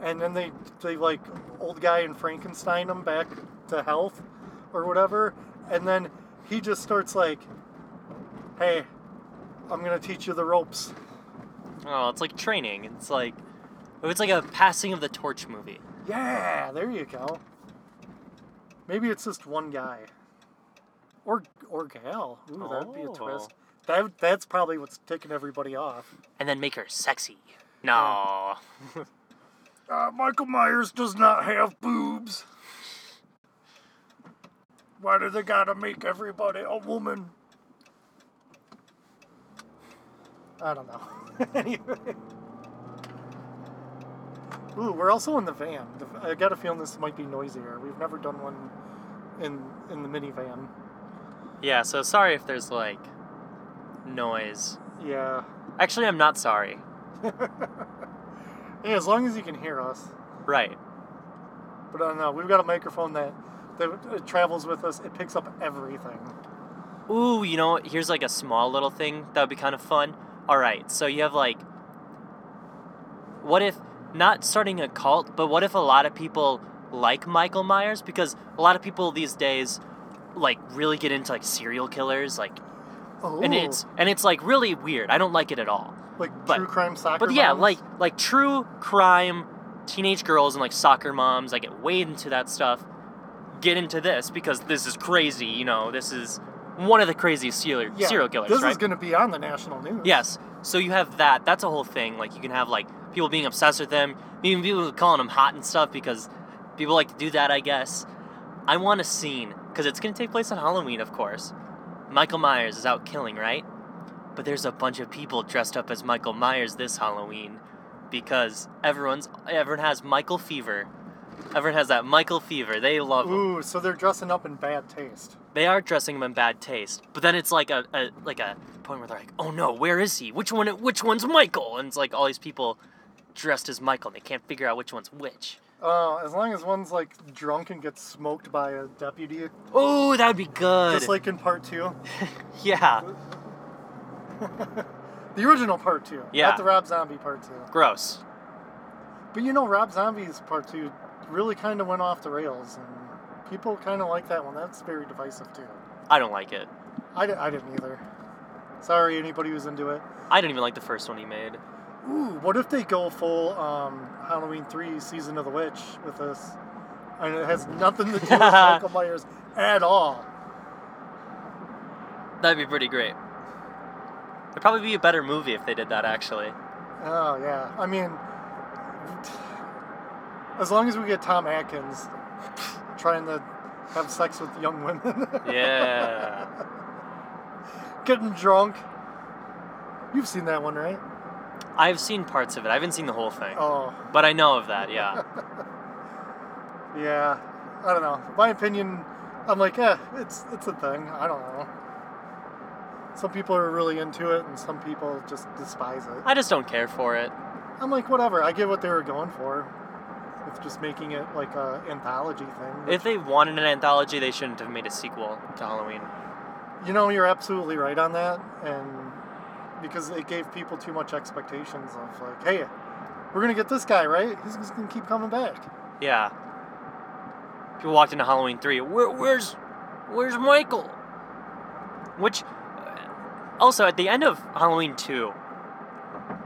and 0.00 0.20
then 0.20 0.32
they, 0.32 0.52
they 0.80 0.96
like, 0.96 1.18
old 1.58 1.80
guy 1.80 1.98
and 2.00 2.16
Frankenstein 2.16 2.88
him 2.88 3.02
back 3.02 3.26
to 3.68 3.82
health 3.82 4.22
or 4.72 4.86
whatever, 4.86 5.34
and 5.68 5.86
then 5.88 6.08
he 6.48 6.60
just 6.60 6.84
starts 6.84 7.16
like, 7.16 7.40
hey, 8.60 8.84
I'm 9.72 9.82
gonna 9.82 9.98
teach 9.98 10.28
you 10.28 10.34
the 10.34 10.44
ropes. 10.44 10.94
Oh, 11.86 12.08
it's 12.08 12.20
like 12.20 12.36
training. 12.36 12.84
It's 12.84 13.10
like. 13.10 13.34
It's 14.02 14.20
like 14.20 14.30
a 14.30 14.40
passing 14.42 14.92
of 14.94 15.00
the 15.00 15.08
torch 15.10 15.46
movie. 15.46 15.78
Yeah, 16.08 16.72
there 16.72 16.90
you 16.90 17.04
go. 17.04 17.38
Maybe 18.88 19.08
it's 19.10 19.24
just 19.24 19.46
one 19.46 19.70
guy. 19.70 19.98
Or 21.26 21.42
or 21.68 21.86
gal. 21.86 22.38
Ooh, 22.50 22.66
that'd 22.70 22.94
be 22.94 23.02
a 23.02 23.10
Oh. 23.10 23.14
twist. 23.14 23.50
That 23.86 24.16
that's 24.18 24.46
probably 24.46 24.78
what's 24.78 24.98
ticking 25.06 25.32
everybody 25.32 25.76
off. 25.76 26.14
And 26.38 26.48
then 26.48 26.60
make 26.60 26.74
her 26.76 26.86
sexy. 26.88 27.38
No. 27.82 28.54
Uh, 29.88 30.08
Michael 30.14 30.46
Myers 30.46 30.92
does 30.92 31.16
not 31.16 31.44
have 31.46 31.80
boobs. 31.80 32.44
Why 35.00 35.18
do 35.18 35.28
they 35.30 35.42
gotta 35.42 35.74
make 35.74 36.04
everybody 36.04 36.60
a 36.60 36.76
woman? 36.76 37.30
I 40.62 40.74
don't 40.74 40.86
know. 40.86 41.00
anyway. 41.54 42.14
Ooh, 44.78 44.92
we're 44.92 45.10
also 45.10 45.36
in 45.38 45.44
the 45.44 45.52
van. 45.52 45.86
I 46.22 46.34
got 46.34 46.52
a 46.52 46.56
feeling 46.56 46.78
this 46.78 46.98
might 46.98 47.16
be 47.16 47.24
noisier. 47.24 47.78
We've 47.80 47.98
never 47.98 48.18
done 48.18 48.40
one 48.40 48.70
in 49.40 49.60
in 49.90 50.02
the 50.02 50.08
minivan. 50.08 50.68
Yeah, 51.62 51.82
so 51.82 52.02
sorry 52.02 52.34
if 52.34 52.46
there's 52.46 52.70
like 52.70 53.00
noise. 54.06 54.78
Yeah. 55.04 55.44
Actually, 55.78 56.06
I'm 56.06 56.18
not 56.18 56.38
sorry. 56.38 56.78
Yeah, 58.84 58.96
as 58.96 59.06
long 59.06 59.26
as 59.26 59.36
you 59.36 59.42
can 59.42 59.54
hear 59.54 59.80
us. 59.80 60.08
Right. 60.46 60.76
But 61.92 62.00
uh, 62.00 62.04
I 62.04 62.08
don't 62.08 62.18
know. 62.18 62.30
We've 62.32 62.48
got 62.48 62.60
a 62.60 62.64
microphone 62.64 63.12
that 63.14 63.32
that 63.78 63.90
it 64.12 64.26
travels 64.26 64.66
with 64.66 64.84
us. 64.84 65.00
It 65.00 65.14
picks 65.14 65.36
up 65.36 65.54
everything. 65.60 66.18
Ooh, 67.10 67.42
you 67.42 67.56
know, 67.56 67.76
here's 67.76 68.08
like 68.08 68.22
a 68.22 68.28
small 68.28 68.70
little 68.70 68.90
thing 68.90 69.26
that 69.32 69.40
would 69.40 69.50
be 69.50 69.56
kind 69.56 69.74
of 69.74 69.80
fun. 69.80 70.14
All 70.50 70.58
right, 70.58 70.90
so 70.90 71.06
you 71.06 71.22
have 71.22 71.32
like, 71.32 71.60
what 73.42 73.62
if 73.62 73.76
not 74.12 74.44
starting 74.44 74.80
a 74.80 74.88
cult, 74.88 75.36
but 75.36 75.46
what 75.46 75.62
if 75.62 75.76
a 75.76 75.78
lot 75.78 76.06
of 76.06 76.14
people 76.14 76.60
like 76.90 77.24
Michael 77.24 77.62
Myers? 77.62 78.02
Because 78.02 78.34
a 78.58 78.60
lot 78.60 78.74
of 78.74 78.82
people 78.82 79.12
these 79.12 79.34
days, 79.34 79.78
like, 80.34 80.58
really 80.72 80.96
get 80.98 81.12
into 81.12 81.30
like 81.30 81.44
serial 81.44 81.86
killers, 81.86 82.36
like, 82.36 82.58
Oh, 83.22 83.40
and 83.42 83.54
it's 83.54 83.84
oh. 83.84 83.94
and 83.98 84.08
it's 84.08 84.24
like 84.24 84.42
really 84.44 84.74
weird. 84.74 85.08
I 85.10 85.18
don't 85.18 85.32
like 85.32 85.52
it 85.52 85.60
at 85.60 85.68
all. 85.68 85.94
like 86.18 86.32
but- 86.46 86.56
true 86.56 86.66
crime 86.66 86.96
soccer. 86.96 87.26
But 87.26 87.34
yeah, 87.34 87.48
moms. 87.48 87.60
like 87.60 87.78
like 88.00 88.18
true 88.18 88.64
crime, 88.80 89.46
teenage 89.86 90.24
girls 90.24 90.54
and 90.56 90.60
like 90.60 90.72
soccer 90.72 91.12
moms. 91.12 91.52
I 91.52 91.60
get 91.60 91.80
way 91.80 92.00
into 92.00 92.30
that 92.30 92.48
stuff. 92.48 92.84
Get 93.60 93.76
into 93.76 94.00
this 94.00 94.30
because 94.30 94.60
this 94.60 94.86
is 94.86 94.96
crazy. 94.96 95.46
You 95.46 95.64
know, 95.66 95.90
this 95.92 96.12
is 96.12 96.40
one 96.86 97.00
of 97.00 97.06
the 97.08 97.14
craziest 97.14 97.60
serial 97.60 97.92
yeah, 97.96 98.08
serial 98.08 98.28
killers, 98.28 98.50
This 98.50 98.62
right? 98.62 98.70
is 98.70 98.76
going 98.76 98.90
to 98.90 98.96
be 98.96 99.14
on 99.14 99.30
the 99.30 99.38
national 99.38 99.82
news. 99.82 100.00
Yes. 100.04 100.38
So 100.62 100.78
you 100.78 100.90
have 100.92 101.18
that. 101.18 101.44
That's 101.44 101.64
a 101.64 101.70
whole 101.70 101.84
thing. 101.84 102.18
Like 102.18 102.34
you 102.34 102.40
can 102.40 102.50
have 102.50 102.68
like 102.68 102.86
people 103.12 103.28
being 103.28 103.46
obsessed 103.46 103.80
with 103.80 103.90
them, 103.90 104.14
even 104.42 104.62
people 104.62 104.90
calling 104.92 105.18
them 105.18 105.28
hot 105.28 105.54
and 105.54 105.64
stuff 105.64 105.92
because 105.92 106.28
people 106.76 106.94
like 106.94 107.08
to 107.08 107.16
do 107.16 107.30
that. 107.30 107.50
I 107.50 107.60
guess. 107.60 108.06
I 108.66 108.76
want 108.76 109.00
a 109.00 109.04
scene 109.04 109.54
because 109.68 109.86
it's 109.86 110.00
gonna 110.00 110.14
take 110.14 110.30
place 110.30 110.52
on 110.52 110.58
Halloween, 110.58 111.00
of 111.00 111.12
course. 111.12 111.52
Michael 112.10 112.38
Myers 112.38 112.76
is 112.76 112.86
out 112.86 113.06
killing, 113.06 113.36
right? 113.36 113.64
But 114.34 114.44
there's 114.44 114.64
a 114.64 114.72
bunch 114.72 115.00
of 115.00 115.10
people 115.10 115.42
dressed 115.42 115.76
up 115.76 115.90
as 115.90 116.04
Michael 116.04 116.32
Myers 116.32 116.76
this 116.76 116.98
Halloween 116.98 117.58
because 118.10 118.68
everyone's 118.84 119.28
everyone 119.48 119.84
has 119.84 120.02
Michael 120.04 120.38
fever. 120.38 120.88
Everyone 121.54 121.76
has 121.78 121.88
that 121.88 122.04
Michael 122.04 122.40
fever. 122.40 122.78
They 122.80 123.00
love 123.00 123.26
him. 123.26 123.32
Ooh, 123.32 123.62
so 123.62 123.80
they're 123.80 123.92
dressing 123.92 124.30
up 124.30 124.46
in 124.46 124.54
bad 124.54 124.88
taste. 124.88 125.36
They 125.54 125.66
are 125.66 125.80
dressing 125.80 126.16
him 126.16 126.22
in 126.22 126.32
bad 126.32 126.60
taste. 126.60 127.02
But 127.12 127.22
then 127.22 127.34
it's 127.34 127.50
like 127.50 127.70
a, 127.70 127.84
a 127.92 128.10
like 128.24 128.38
a 128.40 128.56
point 128.82 129.00
where 129.00 129.08
they're 129.08 129.18
like, 129.18 129.32
"Oh 129.38 129.50
no, 129.50 129.72
where 129.72 129.98
is 129.98 130.18
he? 130.18 130.30
Which 130.32 130.52
one 130.52 130.68
which 130.80 131.02
one's 131.02 131.24
Michael?" 131.26 131.76
And 131.78 131.88
it's 131.88 131.96
like 131.96 132.14
all 132.14 132.26
these 132.26 132.38
people 132.38 132.78
dressed 133.34 133.68
as 133.68 133.80
Michael. 133.80 134.08
And 134.10 134.16
they 134.16 134.20
can't 134.20 134.46
figure 134.46 134.66
out 134.68 134.76
which 134.76 134.92
one's 134.92 135.12
which. 135.12 135.58
Uh, 135.82 136.16
as 136.18 136.32
long 136.34 136.52
as 136.52 136.62
one's 136.62 136.92
like 136.92 137.16
drunk 137.34 137.70
and 137.70 137.80
gets 137.80 138.02
smoked 138.02 138.52
by 138.52 138.72
a 138.72 138.86
deputy, 138.98 139.48
Oh, 139.72 140.14
that 140.16 140.26
would 140.26 140.36
be 140.36 140.44
good. 140.44 140.92
just 140.92 141.08
like 141.08 141.26
in 141.26 141.38
part 141.38 141.64
two, 141.64 141.94
yeah. 142.62 143.00
the 145.36 145.44
original 145.44 145.78
part 145.78 146.04
two, 146.04 146.22
Yeah. 146.32 146.48
not 146.48 146.56
the 146.58 146.64
Rob 146.64 146.86
Zombie 146.86 147.16
part 147.16 147.42
two. 147.42 147.54
Gross. 147.70 148.18
But 149.32 149.42
you 149.42 149.52
know, 149.52 149.66
Rob 149.66 149.92
Zombie's 149.92 150.40
part 150.46 150.68
two 150.68 150.92
really 151.30 151.54
kind 151.54 151.80
of 151.80 151.86
went 151.86 152.02
off 152.02 152.22
the 152.22 152.30
rails, 152.30 152.76
and 152.78 153.50
people 153.50 153.76
kind 153.76 154.02
of 154.02 154.08
like 154.08 154.28
that 154.28 154.44
one. 154.44 154.54
That's 154.54 154.82
very 154.82 155.06
divisive 155.06 155.52
too. 155.52 155.66
I 156.08 156.18
don't 156.18 156.32
like 156.32 156.52
it. 156.52 156.68
I, 157.14 157.26
di- 157.26 157.32
I 157.34 157.50
didn't 157.50 157.72
either. 157.74 157.98
Sorry, 158.80 159.18
anybody 159.18 159.50
who's 159.50 159.66
into 159.66 159.90
it. 159.90 160.00
I 160.30 160.40
didn't 160.40 160.52
even 160.52 160.62
like 160.62 160.74
the 160.74 160.80
first 160.80 161.08
one 161.08 161.18
he 161.18 161.24
made. 161.24 161.52
Ooh, 162.08 162.38
what 162.40 162.56
if 162.56 162.70
they 162.70 162.82
go 162.82 163.10
full 163.10 163.50
um, 163.58 164.08
Halloween 164.26 164.64
3 164.64 164.98
Season 165.00 165.36
of 165.36 165.44
the 165.44 165.50
Witch 165.50 165.78
with 166.04 166.16
this? 166.16 166.50
And 167.20 167.34
it 167.34 167.44
has 167.44 167.66
nothing 167.66 168.06
to 168.06 168.12
do 168.12 168.18
with 168.20 168.30
Michael 168.30 168.88
Myers 168.88 169.26
at 169.56 169.82
all. 169.82 170.24
That'd 172.40 172.56
be 172.56 172.66
pretty 172.66 172.88
great. 172.88 173.14
It'd 174.50 174.62
probably 174.62 174.80
be 174.80 174.94
a 174.94 174.98
better 174.98 175.22
movie 175.22 175.52
if 175.52 175.66
they 175.66 175.74
did 175.74 175.90
that, 175.90 176.06
actually. 176.06 176.50
Oh, 177.04 177.36
yeah. 177.36 177.70
I 177.78 177.84
mean, 177.86 178.10
as 180.60 180.70
long 180.70 180.88
as 180.88 180.96
we 180.98 181.06
get 181.06 181.22
Tom 181.22 181.46
Atkins 181.46 182.06
trying 182.98 183.26
to 183.26 183.42
have 183.90 184.10
sex 184.10 184.40
with 184.40 184.50
young 184.60 184.84
women, 184.84 185.26
Yeah. 185.46 186.46
getting 188.04 188.30
drunk. 188.30 188.76
You've 190.14 190.28
seen 190.28 190.44
that 190.46 190.62
one, 190.62 190.74
right? 190.74 190.98
I've 191.76 191.98
seen 192.00 192.24
parts 192.24 192.56
of 192.56 192.64
it. 192.66 192.68
I 192.68 192.74
haven't 192.74 192.92
seen 192.92 193.06
the 193.06 193.12
whole 193.12 193.30
thing. 193.30 193.56
Oh, 193.58 193.94
But 194.12 194.24
I 194.24 194.32
know 194.32 194.58
of 194.58 194.66
that, 194.66 194.90
yeah. 194.90 195.22
yeah. 196.96 197.38
I 197.84 197.92
don't 197.92 198.02
know. 198.02 198.20
My 198.36 198.50
opinion, 198.50 199.04
I'm 199.46 199.58
like, 199.58 199.78
eh, 199.78 199.96
it's 200.16 200.44
it's 200.52 200.66
a 200.66 200.72
thing. 200.74 201.08
I 201.08 201.26
don't 201.26 201.40
know. 201.40 201.66
Some 203.14 203.30
people 203.30 203.56
are 203.56 203.70
really 203.70 203.98
into 203.98 204.30
it, 204.36 204.44
and 204.44 204.58
some 204.58 204.78
people 204.80 205.22
just 205.28 205.46
despise 205.56 206.04
it. 206.06 206.22
I 206.26 206.34
just 206.34 206.50
don't 206.50 206.66
care 206.68 206.86
for 206.88 207.16
it. 207.16 207.32
I'm 207.80 207.90
like, 207.90 208.08
whatever. 208.10 208.42
I 208.42 208.52
get 208.52 208.68
what 208.68 208.82
they 208.82 208.88
were 208.90 209.02
going 209.02 209.30
for, 209.30 209.66
with 210.50 210.62
just 210.62 210.80
making 210.80 211.12
it 211.12 211.24
like 211.34 211.54
a 211.54 211.82
anthology 211.88 212.44
thing. 212.44 212.92
If 212.92 213.02
they 213.02 213.16
wanted 213.16 213.58
an 213.58 213.64
anthology, 213.64 214.18
they 214.18 214.30
shouldn't 214.30 214.60
have 214.60 214.70
made 214.70 214.86
a 214.86 214.90
sequel 214.90 215.38
to 215.56 215.64
Halloween. 215.64 216.02
You 216.86 216.92
know, 216.92 217.08
you're 217.08 217.26
absolutely 217.26 217.76
right 217.76 217.98
on 217.98 218.12
that, 218.12 218.40
and 218.64 219.12
because 219.82 220.10
it 220.10 220.28
gave 220.28 220.52
people 220.52 220.76
too 220.76 220.92
much 220.92 221.12
expectations 221.12 221.90
of 221.94 222.20
like, 222.20 222.44
hey, 222.44 222.64
we're 223.34 223.40
gonna 223.40 223.54
get 223.54 223.68
this 223.68 223.84
guy, 223.84 224.06
right? 224.06 224.36
He's 224.44 224.56
just 224.56 224.74
gonna 224.74 224.88
keep 224.88 225.06
coming 225.06 225.30
back. 225.30 225.56
Yeah. 226.00 226.30
People 227.76 227.92
walked 227.92 228.12
into 228.12 228.24
Halloween 228.24 228.58
3. 228.58 228.80
Where, 228.82 229.10
where's 229.10 229.52
where's 230.10 230.36
Michael? 230.36 230.84
Which 232.18 232.42
uh, 232.42 232.96
also 233.58 233.86
at 233.86 233.96
the 233.96 234.08
end 234.08 234.24
of 234.24 234.38
Halloween 234.54 234.96
2, 234.96 235.32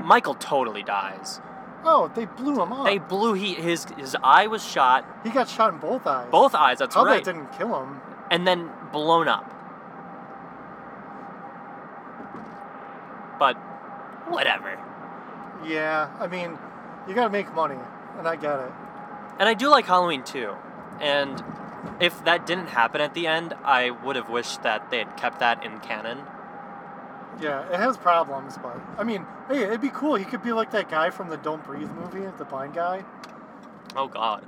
Michael 0.00 0.34
totally 0.34 0.82
dies. 0.82 1.40
Oh, 1.86 2.10
they 2.14 2.24
blew 2.24 2.62
him 2.62 2.72
up. 2.72 2.86
They 2.86 2.98
blew 2.98 3.34
he 3.34 3.54
his 3.54 3.84
his 3.96 4.16
eye 4.22 4.46
was 4.46 4.64
shot, 4.64 5.04
he 5.22 5.30
got 5.30 5.48
shot 5.48 5.72
in 5.74 5.78
both 5.80 6.06
eyes. 6.06 6.28
both 6.30 6.54
eyes, 6.54 6.78
that's 6.78 6.94
How 6.94 7.04
right. 7.04 7.22
that 7.24 7.32
didn't 7.32 7.52
kill 7.58 7.78
him? 7.82 8.00
and 8.30 8.46
then 8.46 8.70
blown 8.92 9.28
up. 9.28 9.50
But 13.38 13.54
whatever. 14.28 14.78
Yeah, 15.66 16.10
I 16.18 16.26
mean, 16.26 16.58
you 17.08 17.14
gotta 17.14 17.30
make 17.30 17.52
money, 17.54 17.78
and 18.18 18.26
I 18.28 18.36
get 18.36 18.58
it. 18.60 18.72
And 19.38 19.48
I 19.48 19.54
do 19.54 19.68
like 19.68 19.86
Halloween 19.86 20.22
too. 20.22 20.54
And 21.00 21.42
if 22.00 22.24
that 22.24 22.46
didn't 22.46 22.68
happen 22.68 23.00
at 23.00 23.14
the 23.14 23.26
end, 23.26 23.54
I 23.64 23.90
would 23.90 24.16
have 24.16 24.28
wished 24.30 24.62
that 24.62 24.90
they 24.90 24.98
had 24.98 25.16
kept 25.16 25.40
that 25.40 25.64
in 25.64 25.80
canon. 25.80 26.18
Yeah, 27.40 27.68
it 27.70 27.76
has 27.78 27.96
problems, 27.96 28.56
but 28.62 28.80
I 28.98 29.04
mean, 29.04 29.26
hey, 29.48 29.64
it'd 29.64 29.80
be 29.80 29.90
cool. 29.90 30.14
He 30.14 30.24
could 30.24 30.42
be 30.42 30.52
like 30.52 30.70
that 30.72 30.88
guy 30.88 31.10
from 31.10 31.28
the 31.28 31.36
Don't 31.36 31.62
Breathe 31.64 31.90
movie, 31.90 32.26
the 32.38 32.44
blind 32.44 32.74
guy. 32.74 33.04
Oh 33.96 34.08
god. 34.08 34.44